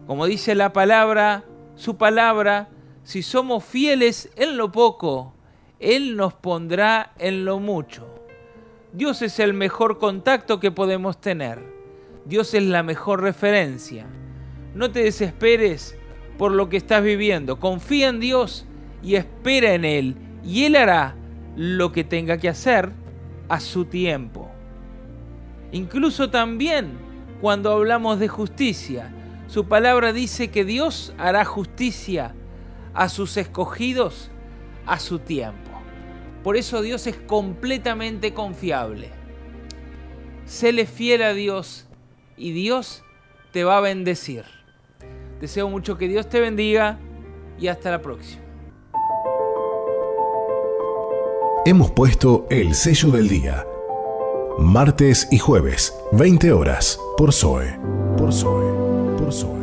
Como 0.06 0.26
dice 0.26 0.54
la 0.54 0.72
palabra, 0.72 1.44
su 1.74 1.96
palabra, 1.96 2.68
si 3.02 3.22
somos 3.22 3.64
fieles 3.64 4.30
en 4.36 4.56
lo 4.56 4.70
poco, 4.70 5.34
Él 5.78 6.16
nos 6.16 6.34
pondrá 6.34 7.12
en 7.18 7.44
lo 7.44 7.58
mucho. 7.58 8.06
Dios 8.92 9.22
es 9.22 9.38
el 9.38 9.54
mejor 9.54 9.98
contacto 9.98 10.60
que 10.60 10.70
podemos 10.70 11.20
tener. 11.20 11.62
Dios 12.24 12.54
es 12.54 12.64
la 12.64 12.82
mejor 12.82 13.22
referencia. 13.22 14.06
No 14.74 14.90
te 14.90 15.02
desesperes 15.04 15.96
por 16.36 16.52
lo 16.52 16.68
que 16.68 16.76
estás 16.76 17.02
viviendo. 17.02 17.58
Confía 17.58 18.08
en 18.08 18.20
Dios 18.20 18.66
y 19.02 19.14
espera 19.14 19.74
en 19.74 19.84
Él. 19.84 20.16
Y 20.44 20.64
Él 20.64 20.76
hará 20.76 21.16
lo 21.56 21.92
que 21.92 22.04
tenga 22.04 22.38
que 22.38 22.48
hacer 22.48 22.92
a 23.51 23.59
su 23.61 23.84
tiempo. 23.84 24.48
Incluso 25.72 26.30
también 26.30 26.92
cuando 27.40 27.72
hablamos 27.72 28.20
de 28.20 28.28
justicia, 28.28 29.12
su 29.48 29.66
palabra 29.66 30.12
dice 30.12 30.51
que 30.51 30.64
Dios 30.64 31.12
hará 31.18 31.44
justicia 31.44 32.34
a 32.94 33.09
sus 33.09 33.36
escogidos 33.36 34.30
a 34.86 34.98
su 35.01 35.18
tiempo. 35.18 35.70
Por 36.44 36.57
eso 36.57 36.80
Dios 36.80 37.07
es 37.07 37.16
completamente 37.16 38.32
confiable. 38.32 39.11
Séle 40.44 40.86
fiel 40.86 41.22
a 41.22 41.34
Dios 41.34 41.86
y 42.36 42.53
Dios 42.53 43.03
te 43.53 43.64
va 43.64 43.78
a 43.78 43.80
bendecir. 43.80 44.44
Deseo 45.40 45.68
mucho 45.68 45.98
que 45.98 46.09
Dios 46.09 46.28
te 46.28 46.40
bendiga 46.40 46.98
y 47.59 47.66
hasta 47.66 47.90
la 47.90 48.01
próxima. 48.01 48.39
Hemos 51.66 51.90
puesto 51.90 52.46
el 52.48 52.74
sello 52.74 53.11
del 53.11 53.28
día. 53.28 53.66
Martes 54.58 55.28
y 55.30 55.36
jueves, 55.36 55.94
20 56.12 56.52
horas, 56.52 56.98
por 57.18 57.34
Zoe. 57.34 57.78
Por 58.16 58.32
Zoe. 58.32 59.18
Por 59.18 59.30
Zoe. 59.30 59.59